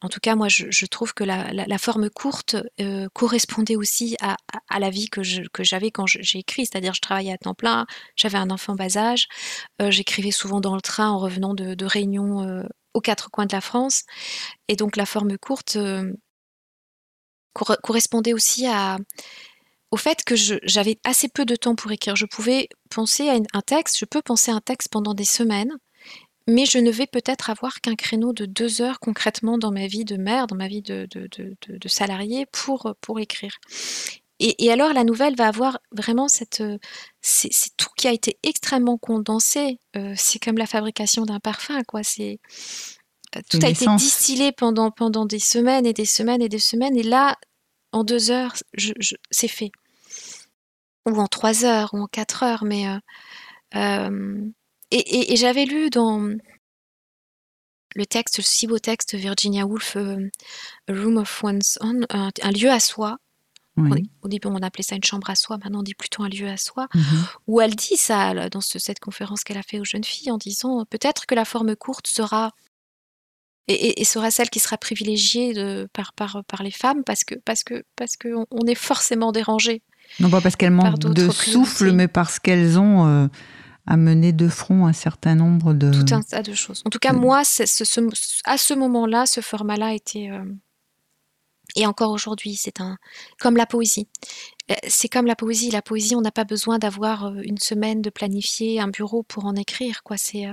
[0.01, 4.37] en tout cas, moi, je, trouve que la, forme courte euh, correspondait aussi à,
[4.79, 5.23] la vie que
[5.63, 9.27] j'avais quand j'ai écrit, c'est-à-dire je travaillais à temps plein, j'avais un enfant bas âge,
[9.89, 12.63] j'écrivais souvent dans le train en revenant de, de réunions
[12.93, 14.03] aux quatre coins de la France,
[14.67, 15.77] et donc la forme courte
[17.53, 18.97] correspondait aussi à
[19.95, 22.17] au fait que j'avais assez peu de temps pour écrire.
[22.17, 25.71] Je pouvais penser à un texte, je peux penser à un texte pendant des semaines,
[26.47, 30.03] mais je ne vais peut-être avoir qu'un créneau de deux heures concrètement dans ma vie
[30.03, 33.57] de mère, dans ma vie de, de, salarié pour, pour écrire.
[34.41, 36.61] Et, alors la nouvelle va avoir vraiment cette...
[37.21, 39.79] C'est tout qui a été extrêmement condensé.
[39.95, 42.03] Euh, c'est comme la fabrication d'un parfum, quoi.
[42.03, 42.41] C'est...
[43.37, 46.97] Euh, tout a été distillé pendant, pendant des semaines et des semaines et des semaines.
[46.97, 47.37] Et là,
[47.93, 48.91] en deux heures, je,
[49.31, 49.71] c'est fait.
[51.05, 52.87] Ou en trois heures, ou en quatre heures, mais...
[52.87, 52.99] Euh,
[53.75, 54.41] euh,
[54.91, 56.33] et, j'avais lu dans
[57.95, 60.29] le texte, le si beau texte Virginia Woolf, euh,
[60.87, 63.17] A Room of One's Own, un, lieu à soi.
[63.77, 66.47] au début, on appelait ça une chambre à soi, maintenant on dit plutôt un lieu
[66.47, 67.25] à soi, mhm.
[67.47, 70.85] où elle dit ça dans cette conférence qu'elle a fait aux jeunes filles en disant
[70.85, 72.51] peut-être que la forme courte sera
[73.67, 77.63] et, sera celle qui sera privilégiée de, par, par, par les femmes parce que parce
[77.63, 79.81] que parce que on, est forcément dérangé.
[80.19, 83.27] Non pas parce qu'elles manquent de souffle, mais parce qu'elles ont euh,
[83.85, 86.81] amené de front un certain nombre de tout un tas de choses.
[86.85, 87.99] En tout cas, moi, ce, ce,
[88.45, 90.43] à ce moment-là, ce format-là était euh,
[91.75, 92.97] et encore aujourd'hui, c'est un
[93.39, 94.07] comme la poésie.
[94.71, 95.71] Euh, c'est comme la poésie.
[95.71, 99.55] La poésie, on n'a pas besoin d'avoir une semaine de planifier un bureau pour en
[99.55, 100.03] écrire.
[100.03, 100.45] Quoi, c'est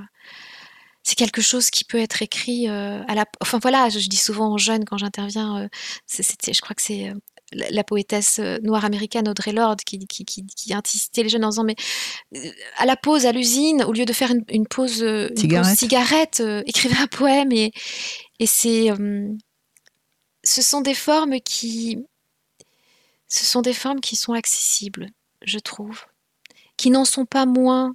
[1.03, 3.25] c'est quelque chose qui peut être écrit euh, à la.
[3.41, 5.69] Enfin voilà, je, dis souvent aux jeunes quand j'interviens, euh,
[6.09, 7.13] je crois que c'est
[7.55, 11.51] euh, la, poétesse noire américaine Audrey Lorde qui, qui, qui, qui, insistait les jeunes en
[11.51, 11.77] disant mais
[12.79, 15.05] à la pause à l'usine, au lieu de faire une, pause,
[15.77, 17.73] cigarette, écrivez un poème et,
[18.39, 18.91] et c'est.
[20.45, 21.99] ce sont des formes qui.
[23.29, 25.09] Ce sont des formes qui sont accessibles,
[25.43, 26.05] je trouve,
[26.77, 27.95] qui n'en sont pas moins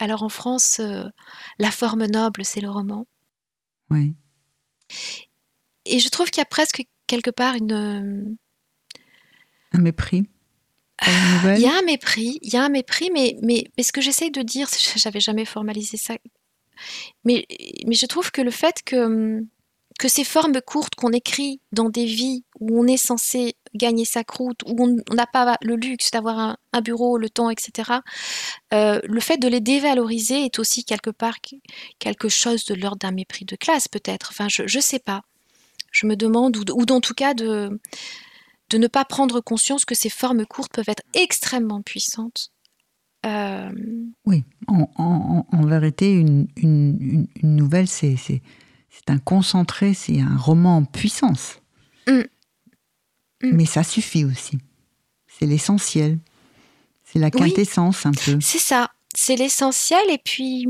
[0.00, 1.04] alors en France, euh,
[1.58, 3.06] la forme noble, c'est le roman.
[3.90, 4.14] Oui.
[5.84, 8.36] Et je trouve qu'il y a presque quelque part une...
[9.72, 10.24] Un mépris.
[11.06, 14.00] Il y a un mépris, il y a un mépris, mais, mais, mais ce que
[14.00, 16.14] j'essaye de dire, j'avais jamais formalisé ça,
[17.24, 17.46] mais,
[17.86, 19.44] mais je trouve que le fait que
[19.98, 24.22] que ces formes courtes qu'on écrit dans des vies où on est censé gagner sa
[24.22, 27.98] croûte, où on n'a pas le luxe d'avoir un, bureau, le temps, etc.,
[28.72, 31.34] euh, le fait de les dévaloriser est aussi quelque part
[31.98, 34.28] quelque chose de l'ordre d'un mépris de classe, peut-être.
[34.30, 35.22] Enfin, je ne sais pas.
[35.90, 37.80] Je me demande, ou, ou en tout cas de,
[38.70, 42.52] de ne pas prendre conscience que ces formes courtes peuvent être extrêmement puissantes.
[43.26, 43.70] Euh,
[44.24, 48.16] oui, en, vérité, une, une nouvelle, c'est
[48.98, 51.60] c'est un concentré, c'est un roman en puissance.
[52.06, 52.22] Mm.
[53.42, 53.52] Mm.
[53.52, 54.58] Mais ça suffit aussi.
[55.26, 56.18] C'est l'essentiel.
[57.04, 58.38] C'est la quintessence un peu.
[58.40, 58.90] C'est ça.
[59.14, 60.66] C'est l'essentiel et puis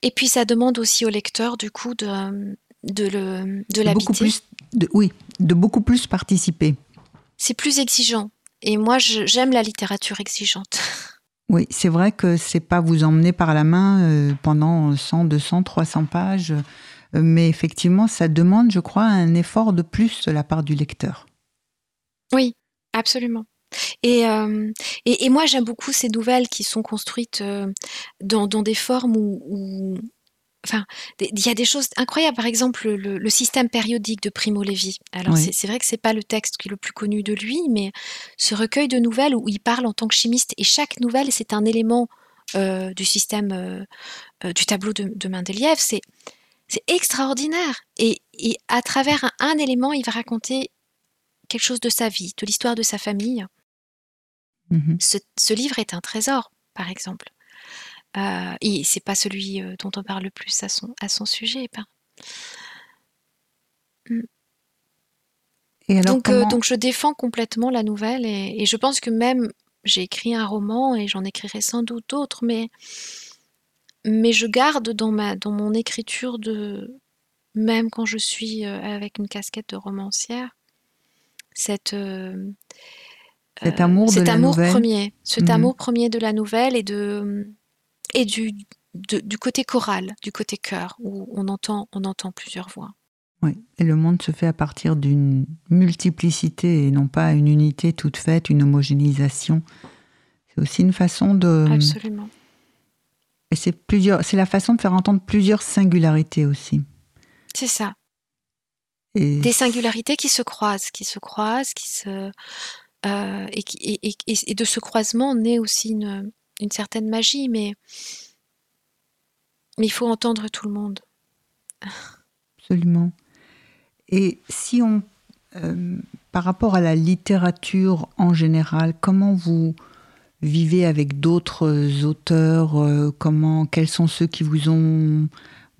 [0.00, 4.30] et puis ça demande aussi au lecteur du coup de de le de l'habiter.
[4.92, 6.74] oui, de beaucoup plus participer.
[7.36, 8.30] C'est plus exigeant.
[8.62, 10.78] Et moi, j'aime la littérature exigeante.
[11.48, 15.64] Oui, c'est vrai que c'est pas vous emmener par la main euh, pendant 100, 200,
[15.64, 20.44] 300 pages, euh, mais effectivement, ça demande, je crois, un effort de plus de la
[20.44, 21.26] part du lecteur.
[22.32, 22.54] Oui,
[22.94, 23.44] absolument.
[24.02, 24.70] Et, euh,
[25.04, 27.44] et, moi, j'aime beaucoup ces nouvelles qui sont construites
[28.22, 29.98] dans, dans, des formes où,
[30.64, 30.84] Enfin,
[31.20, 32.36] il y a des choses incroyables.
[32.36, 34.98] Par exemple, le, système périodique de Primo Levi.
[35.10, 37.58] Alors, c'est vrai que c'est pas le texte qui est le plus connu de lui,
[37.68, 37.90] mais
[38.36, 41.52] ce recueil de nouvelles où il parle en tant que chimiste et chaque nouvelle, c'est
[41.52, 42.08] un élément
[42.54, 43.84] euh, du système euh,
[44.44, 45.78] euh, du tableau de, de Mendeleïev.
[45.78, 46.02] C'est
[46.86, 47.82] extraordinaire.
[47.98, 48.20] Et,
[48.68, 50.70] à travers un, élément, il va raconter
[51.48, 53.46] quelque chose de sa vie, de l'histoire de sa famille.
[54.70, 57.28] Mmh ce livre est un trésor, par exemple.
[58.16, 61.24] Euh, et c'est pas celui euh, dont on parle le plus à son, à son
[61.24, 61.66] sujet.
[64.08, 64.20] Mm.
[65.88, 69.50] Et donc, euh, donc je défends complètement la nouvelle et, je pense que même
[69.84, 72.68] j'ai écrit un roman et j'en écrirai sans doute d'autres, mais
[74.04, 76.98] mais je garde dans, ma, dans mon écriture de
[77.54, 80.56] même quand je suis avec une casquette de romancière,
[81.54, 81.94] cette,
[83.62, 84.70] cet amour, de cet la amour nouvelle.
[84.70, 85.50] premier, cet Mhm.
[85.50, 87.52] amour premier de la nouvelle et de
[88.12, 88.52] et du
[88.94, 92.92] de- du côté choral, du côté chœur, où on entend on entend plusieurs voix.
[93.42, 97.92] Oui, et le monde se fait à partir d'une multiplicité et non pas une unité
[97.92, 99.62] toute faite, une homogénéisation.
[100.48, 101.66] C'est aussi une façon de.
[101.70, 102.28] Absolument.
[103.50, 104.24] Et c'est plusieurs.
[104.24, 106.82] C'est la façon de faire entendre plusieurs singularités aussi.
[107.54, 107.94] C'est ça.
[109.14, 112.30] Et Des singularités qui se croisent, qui se croisent, qui se
[113.04, 116.30] euh, et, qui- et, et- et- et de ce croisement naît aussi une,
[116.62, 117.74] une certaine magie, mais
[119.78, 121.00] mais il faut entendre tout le monde.
[122.58, 123.12] Absolument.
[124.08, 125.02] Et si on,
[125.56, 125.96] euh,
[126.30, 129.74] par rapport à la littérature en général, comment vous
[130.42, 135.28] vivez avec d'autres auteurs euh, Comment, quels sont ceux qui vous ont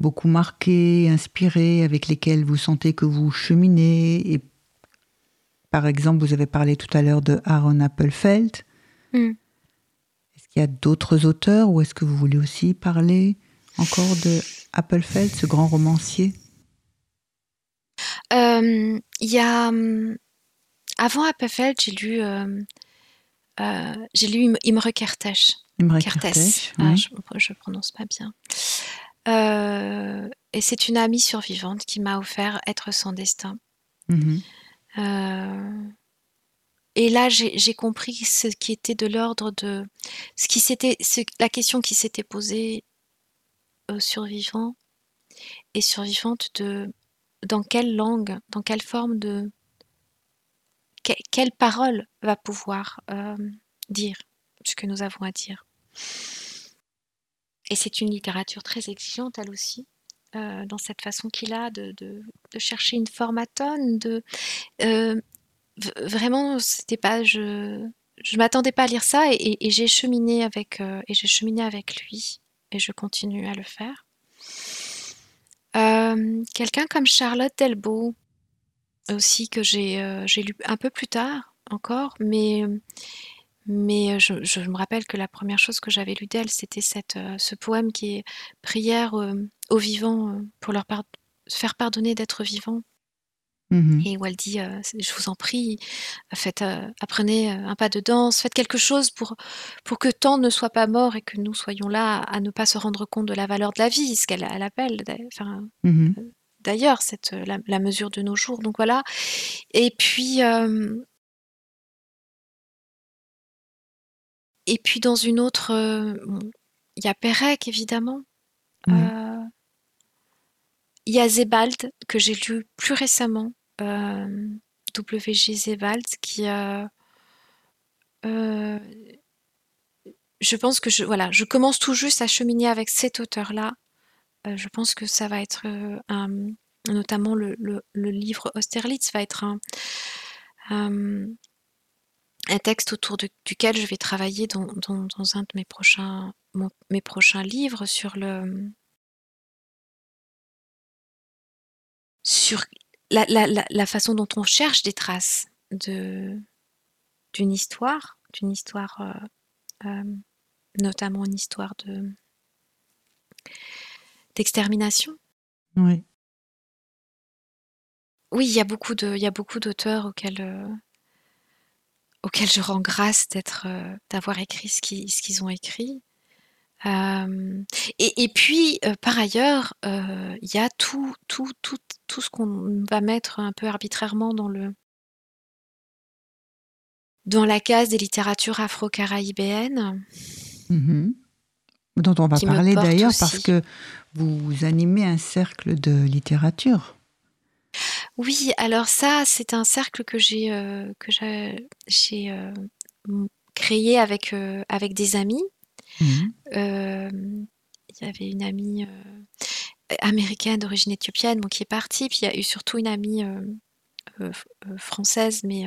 [0.00, 4.40] beaucoup marqué, inspiré, avec lesquels vous sentez que vous cheminez Et
[5.70, 8.56] par exemple, vous avez parlé tout à l'heure de Aaron Appelfeld.
[9.12, 9.32] Mm.
[10.52, 13.38] Qu'il y a d'autres auteurs ou est-ce que vous voulez aussi parler
[13.78, 14.40] encore de
[14.74, 16.34] Appelfeld, ce grand romancier?
[18.32, 20.16] Euh, Il y a hum,
[20.98, 22.60] avant Appelfeld, j'ai lu euh,
[23.60, 25.56] euh, j'ai lu Im- Imre Kertész.
[25.80, 26.72] Imre Kertész.
[26.78, 28.34] Ah, je, je prononce pas bien.
[29.28, 33.56] Euh, et c'est une amie survivante qui m'a offert Être sans destin.
[34.08, 34.40] Mhm.
[34.98, 35.88] Euh,
[36.94, 39.84] et là, j'ai compris ce qui était de l'ordre de
[40.36, 40.96] ce qui s'était,
[41.40, 42.84] la question qui s'était posée
[43.88, 44.74] aux survivants
[45.74, 46.92] et survivantes de
[47.46, 49.50] dans quelle langue, dans quelle forme de
[51.04, 53.36] que- quelle parole va pouvoir euh,
[53.88, 54.16] dire
[54.64, 55.66] ce que nous avons à dire.
[57.70, 59.86] Et c'est une littérature très exigeante, elle aussi,
[60.36, 62.22] euh, dans cette façon qu'il a de, de-
[62.58, 64.22] chercher une forme atone, de
[64.82, 65.20] euh,
[65.96, 67.88] vraiment, c'était pas, je,
[68.22, 72.02] je m'attendais pas à lire ça et, j'ai cheminé avec euh, et j'ai cheminé avec
[72.02, 74.06] lui et je continue à le faire.
[75.76, 78.14] Euh, Quelqu'un comme Charlotte Delbo
[79.10, 82.64] aussi que j'ai euh, lu un peu plus tard encore, mais
[83.66, 87.36] mais je, me rappelle que la première chose que j'avais lu d'elle, c'était cette euh,
[87.38, 88.24] ce poème qui est
[88.60, 89.14] prière
[89.70, 90.84] aux vivants pour leur
[91.48, 92.82] faire pardonner d'être vivants.
[93.72, 94.02] Mhm.
[94.06, 95.78] Et où elle dit, euh, je vous en prie,
[96.34, 99.36] faites, euh, apprenez euh, un pas de danse, faites quelque chose pour,
[99.84, 102.66] pour que tant ne soit pas mort et que nous soyons là à ne pas
[102.66, 104.98] se rendre compte de la valeur de la vie, ce qu'elle elle appelle
[105.32, 106.14] enfin, Mhm.
[106.60, 108.58] d'ailleurs cette, la, la mesure de nos jours.
[108.60, 109.02] Donc voilà.
[109.72, 110.96] Et puis, euh,
[114.66, 116.38] et puis dans une autre, euh, bon,
[116.96, 118.22] il y a Pérec évidemment.
[118.88, 119.38] Euh,
[121.06, 123.61] il y a Zebald que j'ai lu plus récemment, euh,
[124.94, 125.54] W.G.
[125.54, 126.84] Zebald, qui euh,
[128.24, 128.78] euh,
[130.40, 133.72] je pense que je je commence tout juste à cheminer avec cet auteur-là.
[134.46, 136.52] Euh, je pense que ça va être euh,
[136.88, 137.56] notamment le,
[137.94, 139.58] livre Austerlitz va être un,
[142.64, 144.66] texte autour duquel je vais travailler dans,
[145.34, 146.32] un de mes prochains,
[146.90, 148.72] mes prochains livres sur le
[152.24, 152.64] sur
[153.12, 156.40] la, la- la- la façon dont on cherche des traces de
[157.34, 160.04] d'une histoire, d'une histoire, euh, euh,
[160.80, 162.12] notamment une histoire de
[164.34, 165.12] d'extermination.
[165.76, 166.04] Oui.
[168.32, 170.68] Oui, il y a beaucoup de, il y a beaucoup d'auteurs auxquels, euh,
[172.22, 173.66] auxquels je rends grâce d'être,
[174.10, 176.02] d'avoir écrit ce qu'ils ont écrit.
[176.86, 177.62] Euh,
[177.98, 182.30] et, et puis, euh, par ailleurs, euh, il y a tout, tout, tout, tout ce
[182.30, 184.74] qu'on va mettre un peu arbitrairement dans le,
[187.24, 190.04] dans la case des littératures afro-caraïbéennes.
[190.70, 191.14] Mhm.
[191.96, 193.60] Dont on va parler d'ailleurs parce que
[194.14, 196.96] vous animez un cercle de littérature.
[198.16, 200.48] Oui, alors ça, c'est un cercle que j'ai
[200.98, 201.68] que j'ai
[203.54, 204.34] créé avec
[204.70, 205.42] avec des amis.
[206.00, 207.46] Mhm.
[208.00, 212.28] Il y avait une amie euh, américaine d'origine éthiopienne, qui est partie, puis il y
[212.28, 213.40] a eu surtout une amie euh,
[214.20, 214.32] euh,
[214.78, 215.64] française, mais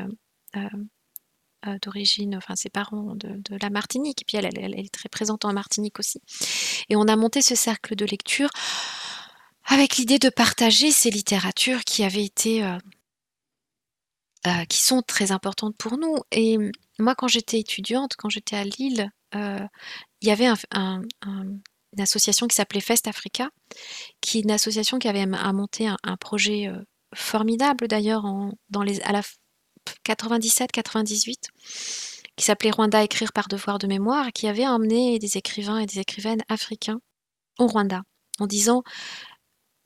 [1.81, 5.53] d'origine, enfin ses parents de, la Martinique, puis elle, elle, elle est très présente en
[5.53, 6.21] Martinique aussi.
[6.89, 8.49] Et on a monté ce cercle de lecture
[9.65, 12.63] avec l'idée de partager ces littératures qui avaient été,
[14.69, 16.17] qui sont très importantes pour nous.
[16.31, 16.57] Et
[16.99, 19.11] moi, quand j'étais étudiante, quand j'étais à Lille,
[20.25, 21.59] il y avait un, un- un-
[21.97, 23.49] association qui s'appelait Fest Africa,
[24.19, 26.69] qui est une association qui avait monté un, projet
[27.13, 28.25] formidable d'ailleurs
[28.69, 29.21] dans les, à la
[30.05, 31.35] 97-98
[32.35, 35.99] qui s'appelait Rwanda écrire par devoir de mémoire, qui avait emmené des écrivains et des
[35.99, 36.99] écrivaines africains
[37.59, 38.03] au Rwanda,
[38.39, 38.83] en disant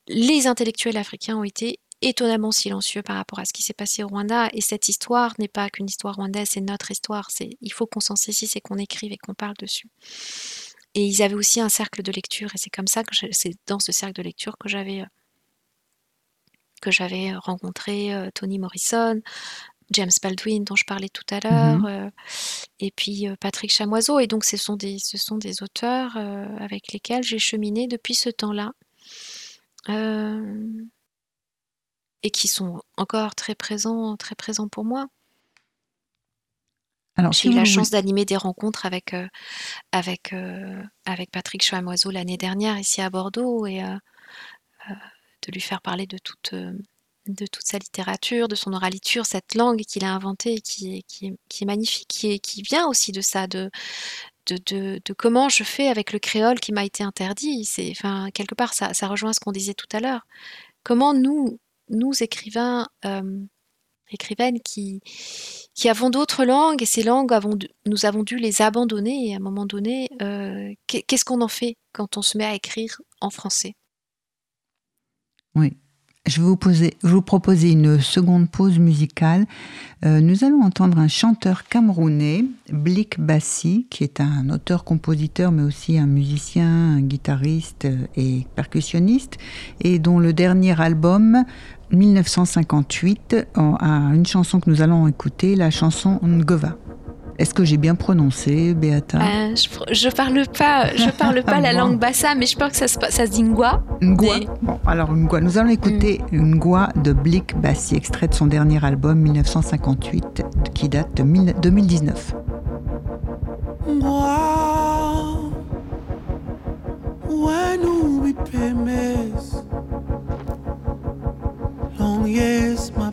[0.08, 4.08] les intellectuels africains ont été étonnamment silencieux par rapport à ce qui s'est passé au
[4.08, 7.88] Rwanda, et cette histoire n'est pas qu'une histoire rwandaise, c'est notre histoire, c'est il faut
[7.88, 9.90] qu'on s'en saisisse et qu'on écrive et qu'on parle dessus.
[10.96, 13.80] Et ils avaient aussi un cercle de lecture, et c'est comme ça que c'est dans
[13.80, 15.04] ce cercle de lecture que j'avais
[16.82, 19.22] que j'avais rencontré euh, Toni Morrison,
[19.92, 21.86] James Baldwin dont je parlais tout à l'heure, mhm.
[21.86, 22.10] euh,
[22.80, 24.20] et puis euh, Patrick Chamoiseau.
[24.20, 28.16] Et donc ce sont des, ce sont des auteurs euh, avec lesquels j'ai cheminé depuis
[28.16, 28.74] ce temps-là.
[32.24, 35.08] Et qui sont encore très présents, très présents pour moi.
[37.32, 39.14] J'ai eu la chance d'animer des rencontres avec,
[39.92, 40.34] avec,
[41.06, 46.54] avec Patrick Chamoiseau l'année dernière ici à Bordeaux et de lui faire parler de toute,
[46.54, 51.64] de toute sa littérature, de son oraliture, cette langue qu'il a inventée, qui qui qui
[51.64, 53.70] est magnifique, qui, qui vient aussi de ça, de,
[54.48, 57.66] de, comment je fais avec le créole qui m'a été interdit.
[57.66, 60.26] C'est, enfin, quelque part, ça, ça rejoint ce qu'on disait tout à l'heure.
[60.84, 61.60] Comment nous,
[61.90, 63.40] nous écrivains, euh,
[64.12, 65.02] écrivaines qui,
[65.86, 67.32] avons d'autres langues, et ces langues,
[67.86, 71.76] nous avons dû les abandonner, et à un moment donné, euh, qu'est-ce qu'on en fait
[71.94, 73.74] quand on se met à écrire en français?
[75.56, 75.78] Oui,
[76.30, 76.94] je vais vous, poser,
[77.26, 79.46] proposer une seconde pause musicale.
[80.06, 85.98] Euh, nous allons entendre un chanteur camerounais, Blik Bassi, qui est un auteur-compositeur, mais aussi
[85.98, 89.38] un musicien, un guitariste et percussionniste,
[89.82, 91.44] et dont le dernier album,
[91.92, 96.78] 1958, a une chanson que nous allons écouter, la chanson Ngova.
[97.40, 101.72] Est-ce que j'ai bien prononcé, Beata euh, je, ne parle pas, je parle pas la
[101.72, 103.82] langue bassa, mais je pense que ça se, ça se dit Ngwa.
[104.02, 104.36] Ngwa.
[104.62, 105.40] Bon, alors Ngwa.
[105.40, 106.56] Nous allons écouter mm.
[106.56, 111.24] Ngwa de Blick Bassi, extrait de son dernier album 1958, qui date de
[111.62, 112.36] 2019.
[113.88, 114.80] Ngwa,
[121.98, 123.12] long yes ma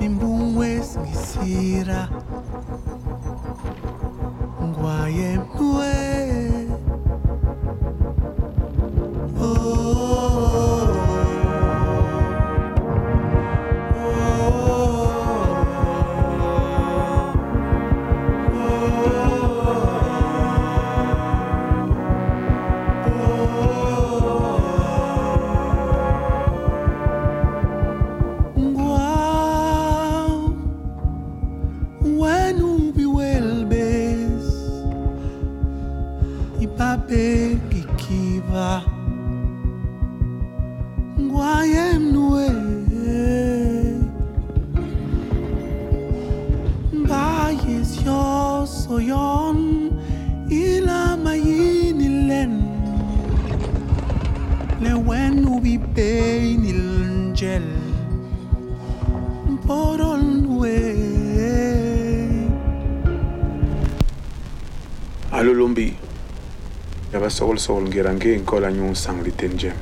[0.00, 2.08] Mimbungwes misira
[68.00, 69.76] gera nge nkola nyo nsaŋli ten jem.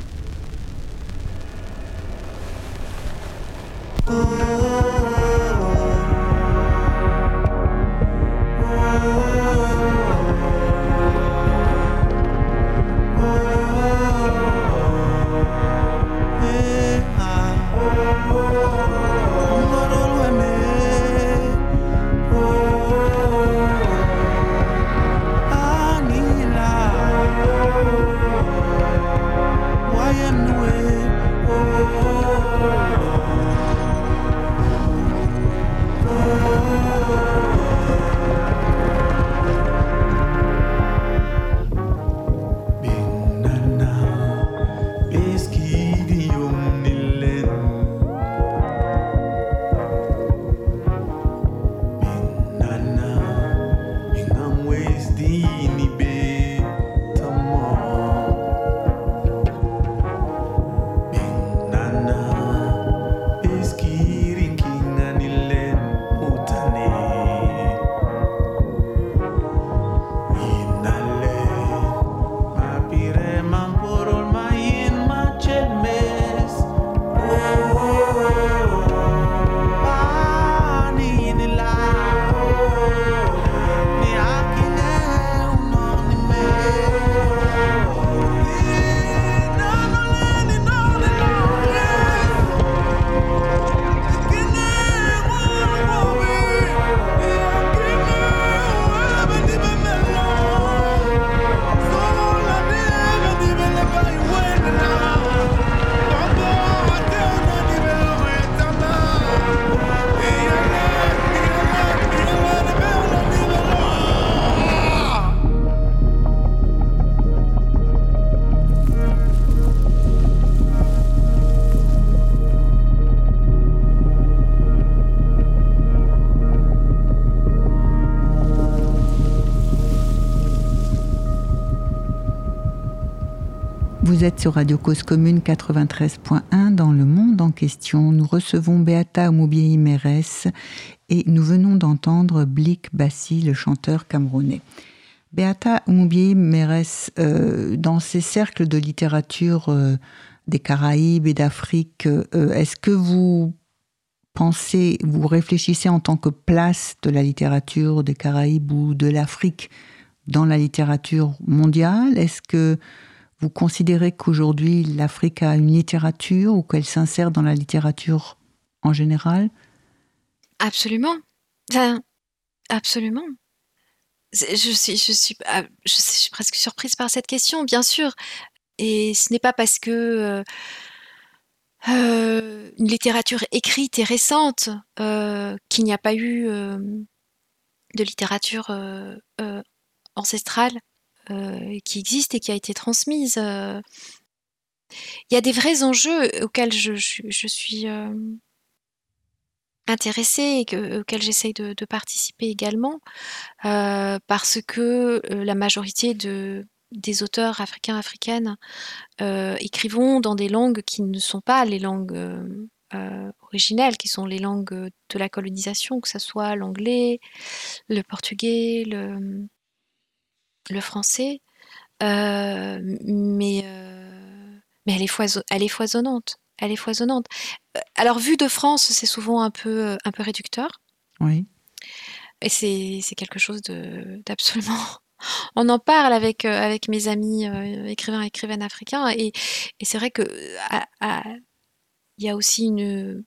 [134.09, 138.11] Vous êtes sur Radio Cause Commune 93.1 dans le monde en question.
[138.11, 140.49] Nous recevons Beata Oumoubiei Mérès
[141.11, 144.63] et nous venons d'entendre Blik Bassi, le chanteur camerounais.
[145.35, 149.97] Beata Oumoubiei Mérès, euh, dans ces cercles de littérature euh,
[150.47, 153.53] des Caraïbes et d'Afrique, euh, est-ce que vous
[154.33, 159.69] pensez, vous réfléchissez en tant que place de la littérature des Caraïbes ou de l'Afrique
[160.27, 162.17] dans la littérature mondiale?
[162.17, 162.79] Est-ce que
[163.41, 168.37] vous considérez qu'aujourd'hui l'Afrique a une littérature ou qu'elle s'insère dans la littérature
[168.83, 169.51] en général?
[170.59, 171.17] Absolument.
[172.69, 173.27] absolument.
[174.33, 178.13] Ah, je suis presque surprise par cette question, bien sûr.
[178.79, 180.43] Et ce n'est pas parce que euh,
[181.89, 184.69] euh, une littérature écrite et récente
[185.01, 188.71] euh, qu'il n'y a pas eu de littérature
[190.15, 190.79] ancestrale
[191.85, 193.37] qui existe et qui a été transmise.
[193.39, 193.81] Euh.
[195.31, 198.09] Il y a des vrais enjeux auxquels je, suis euh,
[199.87, 203.01] intéressée et auxquels j'essaye de, participer également,
[203.63, 208.57] parce que la majorité de, des auteurs africains, africaines
[209.21, 212.17] écrivont dans des langues qui ne sont pas les langues
[213.43, 217.21] originelles, qui sont les langues de la colonisation, que ce soit l'anglais,
[217.89, 219.47] le portugais, le,
[220.71, 221.41] le français,
[222.03, 226.37] euh, mais, euh, mais elle, est elle est foisonnante.
[226.59, 227.27] Elle est foisonnante.
[227.77, 230.81] Euh, alors, vue de France, c'est souvent un peu, un peu réducteur.
[231.21, 231.47] Oui.
[232.41, 234.79] Et c'est quelque chose d'absolument
[235.57, 237.45] on en parle avec, avec mes amis
[237.91, 239.33] écrivains et écrivaines africains et,
[239.83, 240.23] c'est vrai que
[242.19, 243.25] il y a aussi une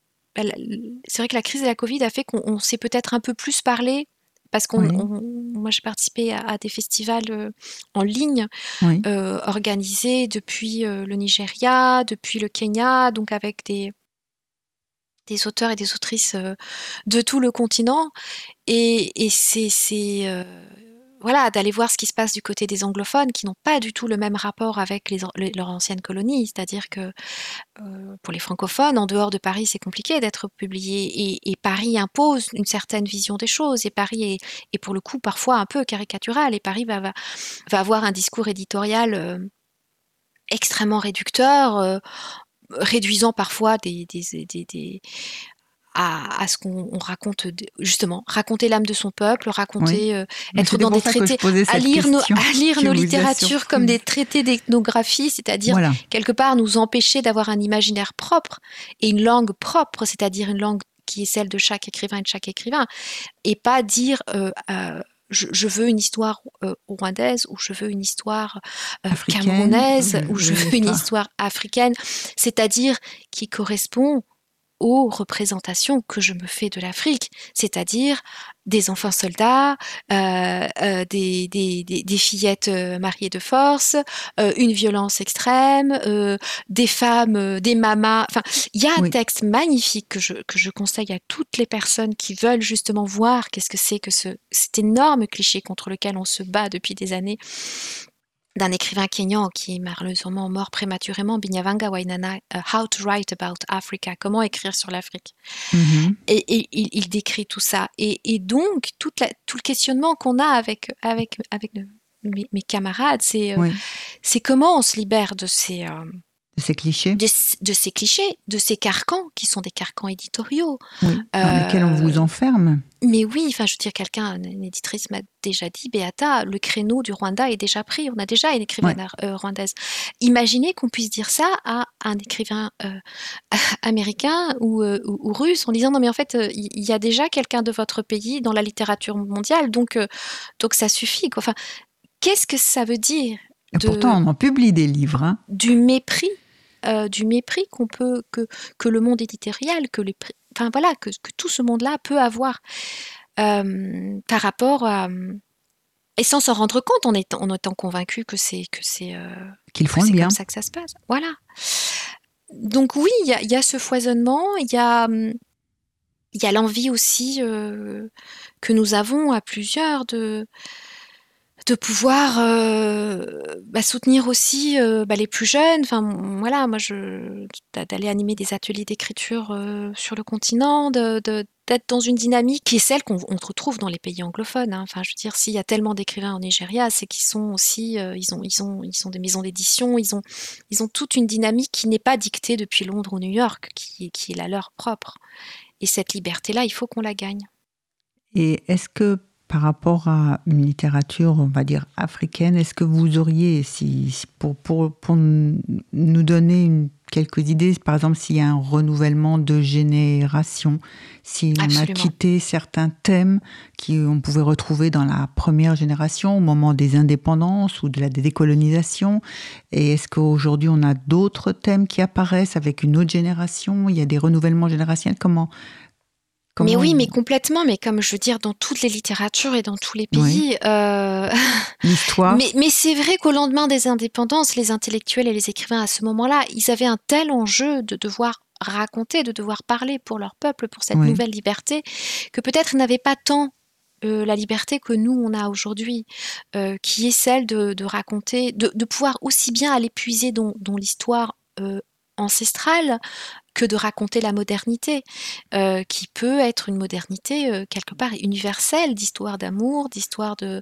[1.08, 3.34] c'est vrai que la crise de la Covid a fait qu'on s'est peut-être un peu
[3.34, 4.08] plus parlé
[4.52, 4.82] parce qu'on,
[5.62, 7.52] moi j'ai participé à, des festivals euh,
[7.94, 8.48] en ligne
[8.84, 13.92] euh, organisés depuis euh, le Nigeria, depuis le Kenya, donc avec des,
[15.28, 16.36] des auteurs et des autrices
[17.06, 18.10] de tout le continent.
[18.68, 19.70] Et, et c'est,
[21.22, 23.94] voilà, d'aller voir ce qui se passe du côté des anglophones qui n'ont pas du
[23.94, 25.20] tout le même rapport avec les,
[25.56, 26.48] leur ancienne colonie.
[26.48, 27.12] C'est-à-dire que
[27.82, 32.48] euh, pour les francophones, en dehors de Paris, c'est compliqué d'être publié et, Paris impose
[32.54, 33.86] une certaine vision des choses.
[33.86, 34.40] Et Paris
[34.74, 36.56] est, pour le coup parfois un peu caricatural.
[36.56, 37.14] Et Paris va,
[37.72, 39.38] avoir un discours éditorial euh,
[40.50, 41.78] extrêmement réducteur.
[41.78, 42.00] Euh,
[42.72, 44.08] réduisant parfois des,
[45.94, 47.48] à, ce qu'on raconte
[47.80, 50.26] justement raconter l'âme de son peuple raconter euh,
[50.58, 51.38] être dans des traités
[51.68, 55.78] à lire nos, à lire nos littératures comme des traités d'ethnographie c'est-à-dire
[56.10, 58.60] quelque part nous empêcher d'avoir un imaginaire propre
[59.02, 62.28] et une langue propre c'est-à-dire une langue qui est celle de chaque écrivain et de
[62.28, 62.86] chaque écrivain
[63.44, 66.42] et pas dire euh, euh, je, veux une histoire
[66.90, 68.60] rwandaise ou je veux une histoire
[69.30, 71.94] camerounaise ou je veux une histoire africaine,
[72.36, 72.98] c'est-à-dire
[73.32, 74.24] qui correspond
[74.82, 78.22] aux représentations que je me fais de l'Afrique, c'est-à-dire
[78.66, 79.78] des enfants soldats,
[80.12, 83.96] euh, euh, des, des, fillettes euh, mariées de force,
[84.58, 86.00] une violence extrême,
[86.70, 88.26] des femmes, des mamas.
[88.30, 88.42] Enfin,
[88.74, 92.16] il y a un texte magnifique que je, que je conseille à toutes les personnes
[92.16, 96.26] qui veulent justement voir qu'est-ce que c'est que ce, cet énorme cliché contre lequel on
[96.26, 97.38] se bat depuis des années,
[98.58, 103.60] d'un écrivain kényan qui est malheureusement mort prématurément, Binyavanga Wainana, uh, How to Write About
[103.70, 105.36] Africa, comment écrire sur l'Afrique.
[105.74, 106.16] Mm-hmm.
[106.28, 107.88] Et, il, décrit tout ça.
[107.98, 111.72] Et, donc, tout le questionnement qu'on a avec, avec, avec
[112.24, 113.72] mes, camarades, euh,
[114.22, 115.86] c'est comment on se libère de ces...
[115.86, 116.06] Euh,
[116.58, 120.80] de ces clichés de, ces clichés, de ces carcans qui sont des carcans éditoriaux.
[121.02, 121.10] dans
[121.66, 122.82] lesquels on vous euh, enferme.
[123.04, 127.02] Mais oui, enfin, je veux dire, quelqu'un, une éditrice m'a déjà dit, Beata, le créneau
[127.02, 128.10] du Rwanda est déjà pris.
[128.16, 129.74] On a déjà une écrivaine euh, rwandaise.
[130.20, 133.00] Imaginez qu'on puisse dire ça à un écrivain euh,
[133.82, 137.62] américain ou, ou, russe en disant non mais en fait il y, a déjà quelqu'un
[137.62, 139.98] de votre pays dans la littérature mondiale, donc
[140.60, 141.30] donc ça suffit.
[141.38, 141.54] Enfin,
[142.20, 143.38] qu'est-ce que ça veut dire
[143.74, 145.24] et pourtant, on en publie des livres.
[145.24, 145.40] Hein.
[145.48, 146.30] Du mépris
[146.86, 150.16] euh, du mépris qu'on peut que, que le monde éditorial, que les,
[150.56, 152.60] enfin voilà, que, que tout ce monde-là peut avoir
[153.40, 155.08] euh, par rapport à
[156.18, 159.30] et sans s'en rendre compte, en étant, en étant convaincu que c'est que c'est euh,
[159.74, 160.26] qu'ils font bien.
[160.26, 160.94] comme ça que ça se passe.
[161.08, 161.34] Voilà.
[162.54, 165.08] Donc oui, il y, y a, ce foisonnement, il y a
[166.34, 170.48] il y a l'envie aussi que nous avons à plusieurs de
[171.68, 175.82] de pouvoir euh, bah, soutenir aussi euh, bah, les plus jeunes.
[175.84, 176.02] Enfin,
[176.40, 182.00] voilà, moi, je d'aller animer des ateliers d'écriture euh, sur le continent, d'aller d'être dans
[182.00, 184.74] une dynamique qui est celle qu'on retrouve dans les pays anglophones.
[184.74, 184.82] Hein.
[184.82, 187.94] Enfin, je veux dire, s'il y a tellement d'écrivains en Nigeria, c'est qu'ils sont aussi,
[187.94, 190.22] ils ont, ils ont, ils ont des maisons d'édition, ils ont,
[190.70, 194.12] ils ont toute une dynamique qui n'est pas dictée depuis Londres ou New York, qui,
[194.12, 195.18] qui est la leur propre.
[195.80, 197.48] Et cette liberté-là, il faut qu'on la gagne.
[198.36, 199.20] Et est-ce que
[199.52, 204.56] par rapport à une littérature, on va dire africaine, est-ce que vous auriez, si, pour,
[204.56, 209.60] pour, pour nous donner une, quelques idées, par exemple s'il y a un renouvellement de
[209.60, 210.80] génération,
[211.24, 213.42] si on a quitté certains thèmes
[213.86, 219.22] qu'on pouvait retrouver dans la première génération, au moment des indépendances ou de la décolonisation,
[219.74, 224.02] et est-ce qu'aujourd'hui on a d'autres thèmes qui apparaissent avec une autre génération, il y
[224.02, 225.50] a des renouvellements générationnels, comment
[226.60, 227.64] mais oui, mais complètement.
[227.66, 230.58] Mais comme je veux dire, dans toutes les littératures et dans tous les pays.
[230.66, 231.30] Euh,
[231.84, 232.36] L'histoire.
[232.36, 236.04] mais, mais c'est vrai qu'au lendemain des indépendances, les intellectuels et les écrivains à ce
[236.06, 240.68] moment-là, ils avaient un tel enjeu de devoir raconter, de devoir parler pour leur peuple,
[240.68, 241.82] pour cette nouvelle liberté,
[242.32, 243.50] que peut-être ils n'avaient pas tant
[244.04, 246.06] euh, la liberté que nous, on a aujourd'hui,
[246.56, 251.38] euh, qui est celle de, raconter, de, pouvoir aussi bien aller puiser dans, dans l'histoire
[252.18, 253.00] ancestrale
[253.54, 255.04] que de raconter la modernité,
[255.54, 260.62] euh, qui peut être une modernité euh, quelque part universelle, d'histoire d'amour, d'histoire de,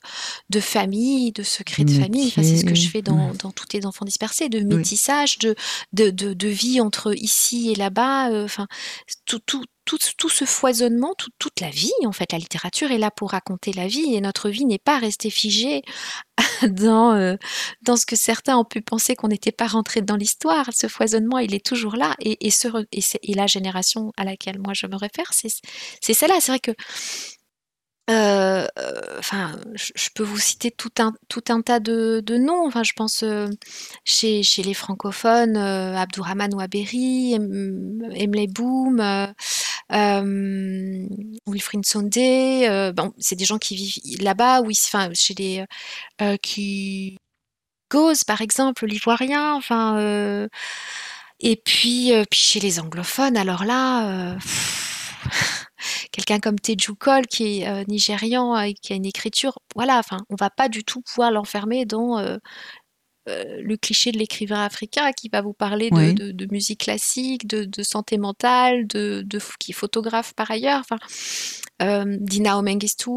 [0.49, 2.31] de famille, de secrets de famille.
[2.31, 5.55] c'est ce que je fais dans, dans Tous les enfants dispersés, de métissage, de,
[5.93, 8.31] de, de, vie entre ici et là-bas.
[8.31, 8.67] Euh, enfin,
[9.25, 9.63] tout, tout,
[9.97, 13.87] tout, ce foisonnement, toute la vie, en fait, la littérature est là pour raconter la
[13.87, 15.81] vie et notre vie n'est pas restée figée
[16.63, 17.35] dans, euh,
[17.81, 20.69] dans ce que certains ont pu penser qu'on n'était pas rentré dans l'histoire.
[20.73, 24.73] Ce foisonnement, il est toujours là et, et, ce, et, la génération à laquelle moi
[24.73, 26.37] je me réfère, c'est celle-là.
[26.39, 26.71] C'est vrai que
[28.09, 28.65] euh,
[29.19, 32.65] enfin, je peux vous citer tout un, tout un tas de, de noms.
[32.65, 33.47] Enfin, je pense euh,
[34.03, 38.47] chez, chez les francophones, euh, Abdourahman Ouaberi, Emle
[39.89, 41.07] Boom,
[41.47, 42.91] Wilfried Sondé.
[42.95, 45.65] bon, c'est des gens qui vivent là-bas, oui, enfin, chez les
[46.41, 47.17] qui
[47.91, 49.53] Gauze, par exemple, l'ivoirien.
[49.55, 50.47] Enfin,
[51.39, 54.37] et puis, puis chez les anglophones, alors là
[56.11, 56.93] quelqu'un comme Teju
[57.29, 60.83] qui est euh, nigérian et qui a une écriture, voilà, enfin, on va pas du
[60.83, 62.39] tout pouvoir l'enfermer dans euh, euh,
[63.61, 68.87] le cliché de l'écrivain africain qui va vous parler de, musique classique, de, santé mentale,
[68.87, 69.25] de,
[69.59, 70.81] qui est photographe par ailleurs.
[70.81, 73.09] Enfin, Dina Omengestu,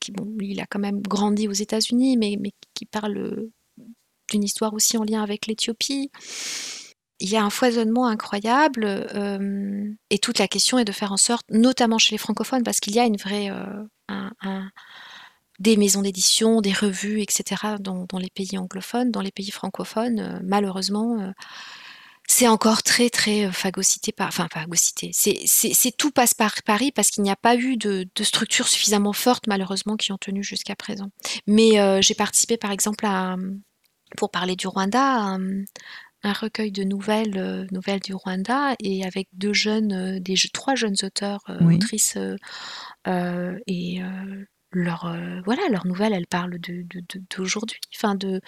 [0.00, 3.48] qui bon, il a quand même grandi aux États-Unis, mais, mais qui parle
[4.30, 6.10] d'une histoire aussi en lien avec l'Éthiopie
[7.20, 11.18] il y a un foisonnement incroyable euh, et toute la question est de faire en
[11.18, 13.84] sorte, notamment chez les francophones, parce qu'il y a une vraie, euh,
[15.60, 17.76] des maisons d'édition, des revues, etc.
[17.78, 21.32] Dans, les pays anglophones, dans les pays francophones, euh, malheureusement,
[22.26, 25.10] c'est encore très très phagocyté par, enfin phagocyté.
[25.12, 29.12] C'est tout passe par Paris parce qu'il n'y a pas eu de, de structures suffisamment
[29.12, 31.10] fortes malheureusement qui ont tenu jusqu'à présent.
[31.46, 33.36] Mais j'ai participé par exemple à,
[34.16, 35.36] pour parler du Rwanda,
[36.22, 40.74] un recueil de nouvelles, euh, nouvelles du Rwanda, et avec deux jeunes, euh, des trois
[40.74, 42.18] jeunes auteurs, euh, autrices,
[43.66, 44.00] et
[44.72, 45.14] leur,
[45.44, 46.86] voilà, leurs nouvelles, elles parlent de,
[47.36, 48.40] d'aujourd'hui, enfin de,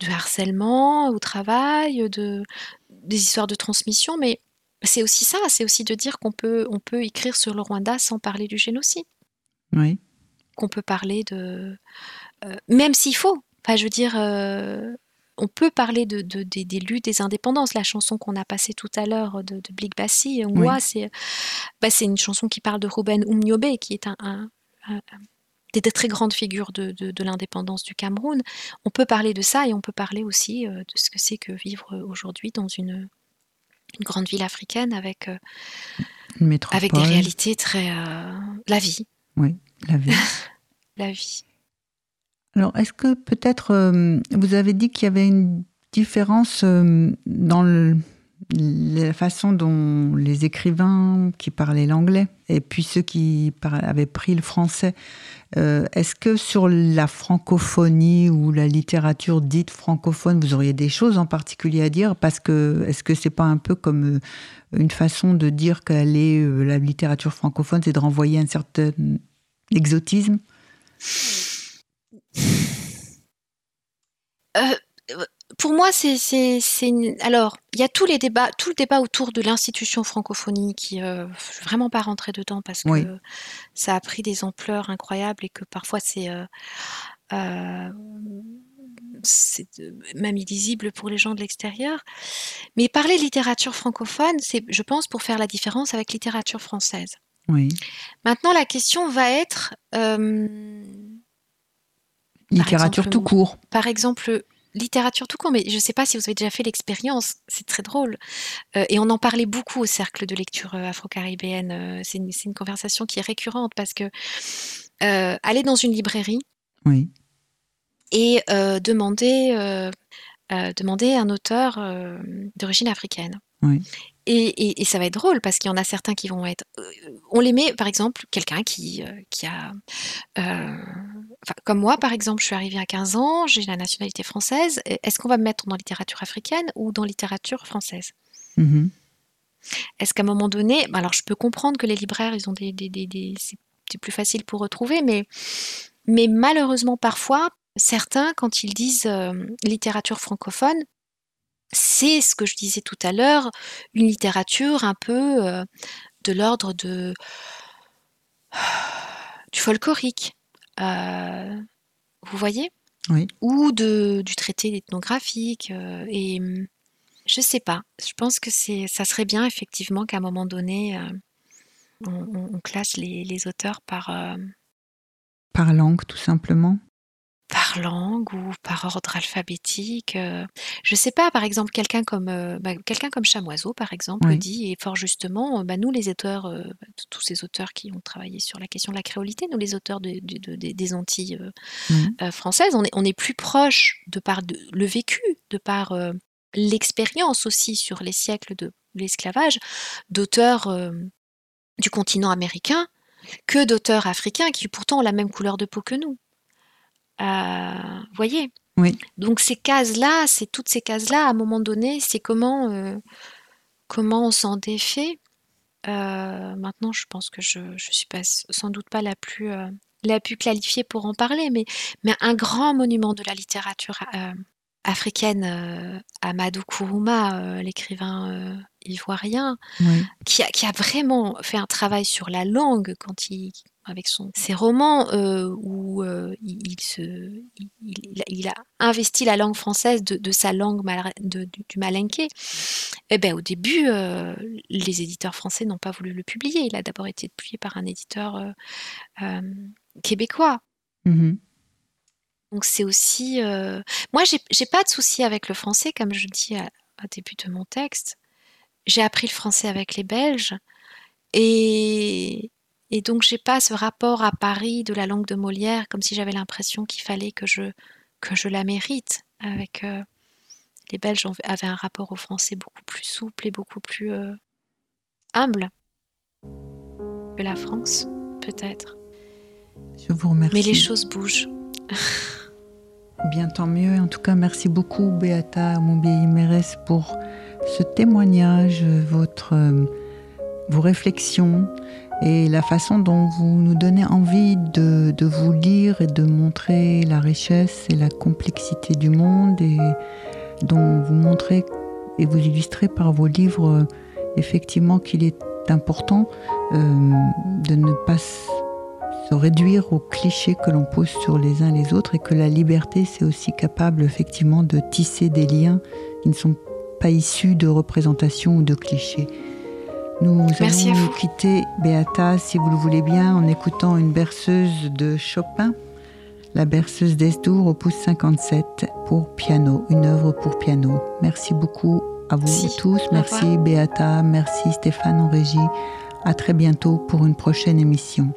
[0.00, 2.42] de harcèlement au travail, de,
[2.88, 4.40] des histoires de transmission, mais
[4.82, 7.98] c'est aussi ça, c'est aussi de dire qu'on peut, on peut écrire sur le Rwanda
[7.98, 9.04] sans parler du génocide.
[9.72, 9.98] Oui.
[10.56, 11.76] Qu'on peut parler de.
[12.68, 13.42] même s'il faut.
[13.64, 14.14] Enfin, je veux dire,
[15.40, 17.74] on peut parler de, des, luttes des indépendances.
[17.74, 20.42] La chanson qu'on a passée tout à l'heure de, de Blik Bassi,
[21.80, 24.50] bah, c'est une chanson qui parle de Ruben Umniobe, qui est un,
[25.72, 28.40] des, très grandes figures de, l'indépendance du Cameroun.
[28.84, 31.38] On peut parler de ça et on peut parler aussi euh, de ce que c'est
[31.38, 33.08] que vivre aujourd'hui dans une,
[34.00, 35.38] grande ville africaine avec, euh,
[36.70, 37.90] avec des réalités très...
[37.90, 38.32] Euh,
[38.68, 39.06] la vie.
[39.36, 39.56] Oui,
[39.88, 40.12] la vie.
[40.96, 41.44] la vie.
[42.54, 47.62] Alors, est-ce que peut-être euh, vous avez dit qu'il y avait une différence euh, dans
[48.52, 54.42] la façon dont les écrivains qui parlaient l'anglais et puis ceux qui avaient pris le
[54.42, 54.94] français,
[55.56, 61.18] euh, est-ce que sur la francophonie ou la littérature dite francophone, vous auriez des choses
[61.18, 62.16] en particulier à dire?
[62.16, 64.20] Parce que est-ce que c'est pas un peu comme
[64.72, 68.90] une façon de dire qu'elle est la littérature francophone, c'est de renvoyer un certain
[69.70, 70.38] exotisme?
[74.56, 74.60] Euh,
[75.60, 76.58] pour moi, c'est,
[77.20, 81.02] alors il y a tous les débats, tout le débat autour de l'institution francophonie qui,
[81.02, 83.18] euh, je vraiment pas rentrer dedans parce que
[83.74, 87.88] ça a pris des ampleurs incroyables et que parfois c'est euh,
[89.22, 89.68] c'est
[90.14, 92.00] même illisible pour les gens de l'extérieur.
[92.76, 97.16] Mais parler littérature francophone, c'est, je pense, pour faire la différence avec littérature française.
[97.48, 97.68] Oui.
[98.24, 100.48] Maintenant, la question va être, euh,
[102.50, 103.58] Littérature exemple, tout court.
[103.70, 104.44] par exemple,
[104.74, 107.66] littérature tout court, mais je ne sais pas si vous avez déjà fait l'expérience, c'est
[107.66, 108.16] très drôle.
[108.76, 111.72] Euh, et on en parlait beaucoup au cercle de lecture euh, afro-caribéenne.
[111.72, 114.04] euh, c'est une, conversation qui est récurrente parce que
[115.02, 116.40] euh, aller dans une librairie
[116.84, 117.08] Oui.
[118.12, 119.90] et euh, demander,
[120.76, 121.78] demander un auteur
[122.56, 123.38] d'origine africaine.
[123.62, 123.80] Oui.
[124.26, 126.44] Et, et- et ça va être drôle parce qu'il y en a certains qui vont
[126.46, 126.64] être.
[127.30, 129.72] on les met, par exemple, quelqu'un qui, qui a.
[131.48, 134.80] euh, comme moi, par exemple, je suis arrivée à 15 ans, j'ai la nationalité française.
[134.84, 138.12] Est-ce qu'on va me mettre dans littérature africaine ou dans littérature française?
[138.56, 138.90] Mhm.
[139.98, 140.86] Est-ce qu'à un moment donné.
[140.88, 142.72] bah Alors, je peux comprendre que les libraires, ils ont des.
[142.72, 143.34] des, des-
[143.90, 145.24] c'est plus facile pour retrouver, mais,
[146.06, 149.32] mais malheureusement, parfois, certains, quand ils disent euh,
[149.64, 150.76] littérature francophone,
[151.72, 153.50] c'est ce que je disais tout à l'heure,
[153.94, 155.64] une littérature un peu euh,
[156.24, 157.14] de l'ordre de
[159.52, 160.34] du folklorique.
[160.80, 161.60] Euh,
[162.26, 162.70] vous voyez
[163.08, 163.26] Oui.
[163.40, 165.70] Ou de, du traité ethnographique.
[165.70, 166.66] euh, et hum,
[167.26, 167.82] je sais pas.
[168.04, 171.10] Je pense que c'est, ça serait bien effectivement qu'à un moment donné, euh,
[172.06, 174.10] on, classe les, les auteurs par,
[175.52, 176.78] Par langue, tout simplement.
[177.50, 180.16] Par langue ou par ordre alphabétique.
[180.16, 180.46] euh.
[180.84, 184.38] Je sais pas, par exemple, quelqu'un comme, euh, bah, quelqu'un comme Chamoiseau, par exemple, Oui.
[184.38, 188.00] dit, et fort justement, euh, bah, nous les auteurs, bah, tous ces auteurs qui ont
[188.00, 191.38] travaillé sur la question de la créolité, nous les auteurs de- de- de- des- Antilles
[192.20, 194.40] euh, françaises, on est, on est plus proche de par
[194.72, 195.20] le vécu,
[195.50, 195.94] de par
[196.54, 199.58] l'expérience aussi sur les siècles de l'esclavage,
[200.08, 200.68] d'auteurs
[201.78, 202.88] du continent américain
[203.46, 206.18] que d'auteurs africains qui pourtant ont la même couleur de peau que nous.
[207.20, 208.98] Euh, voyez Oui.
[209.18, 212.96] Donc ces cases-là, c'est toutes ces cases-là, à un moment donné, c'est comment, euh,
[213.88, 215.18] comment on s'en défait.
[215.88, 219.50] Euh, maintenant, je pense que je ne suis pas, sans doute pas la plus,
[220.04, 221.64] la plus qualifiée pour en parler, mais,
[222.04, 223.98] mais un grand monument de la littérature
[224.84, 230.04] africaine, Amadou Kourouma, l'écrivain ivoirien, Oui.
[230.26, 233.52] qui a, qui a vraiment fait un travail sur la langue quand il,
[233.90, 239.36] avec son, ses romans euh, où euh, il, il se, il, il a, investi la
[239.36, 242.28] langue française de, de sa langue mal- de- du, du malinké.
[243.10, 244.34] Eh ben, au début, euh,
[244.70, 246.60] les éditeurs français n'ont pas voulu le publier.
[246.62, 248.54] Il a d'abord été publié par un éditeur
[250.02, 250.60] québécois.
[251.04, 251.38] Mhm.
[252.52, 253.40] Donc c'est aussi...
[254.12, 256.70] Moi, j'ai j'ai pas de souci avec le français, comme je dis à-
[257.02, 258.16] au début de mon texte.
[258.86, 260.54] J'ai appris le français avec les Belges.
[261.32, 262.50] Et,
[262.90, 266.14] et donc, j'ai pas ce rapport à Paris de la langue de Molière, comme si
[266.14, 267.70] j'avais l'impression qu'il fallait que je,
[268.20, 269.22] que je la mérite.
[269.38, 270.02] Avec, euh,
[270.90, 274.32] les Belges avaient un rapport au français beaucoup plus souple et beaucoup plus euh,
[275.34, 275.70] humble
[277.36, 278.08] que la France,
[278.40, 278.96] peut-être.
[279.96, 280.54] Je vous remercie.
[280.54, 281.48] Mais les choses bougent.
[283.30, 284.00] Bien, tant mieux.
[284.00, 287.16] En tout cas, merci beaucoup, Beata Moubié-Mérès, pour
[287.78, 289.84] ce témoignage, votre, euh,
[290.70, 291.68] vos réflexions
[292.22, 297.20] et la façon dont vous nous donnez envie de, vous lire et de montrer la
[297.20, 299.78] richesse et la complexité du monde et
[300.62, 301.64] dont vous montrez
[302.18, 303.86] et vous illustrez par vos livres
[304.36, 306.28] effectivement qu'il est important
[306.72, 306.76] euh,
[307.68, 312.16] de ne pas se réduire aux clichés que l'on pose sur les uns les autres
[312.16, 315.80] et que la liberté, c'est aussi capable effectivement de tisser des liens
[316.22, 316.56] qui ne sont
[317.00, 319.26] pas issus de représentations ou de clichés.
[320.22, 321.12] Nous Merci allons à vous.
[321.18, 325.72] quitter, Beata, si vous le voulez bien, en écoutant une berceuse de Chopin,
[326.54, 331.00] la berceuse d'Esdour, opus 57, pour piano, une œuvre pour piano.
[331.22, 332.46] Merci beaucoup à vous
[332.78, 333.00] tous.
[333.12, 333.56] Merci.
[333.58, 335.58] Beata, merci Stéphane en régie.
[336.24, 338.28] À très bientôt pour une prochaine émission.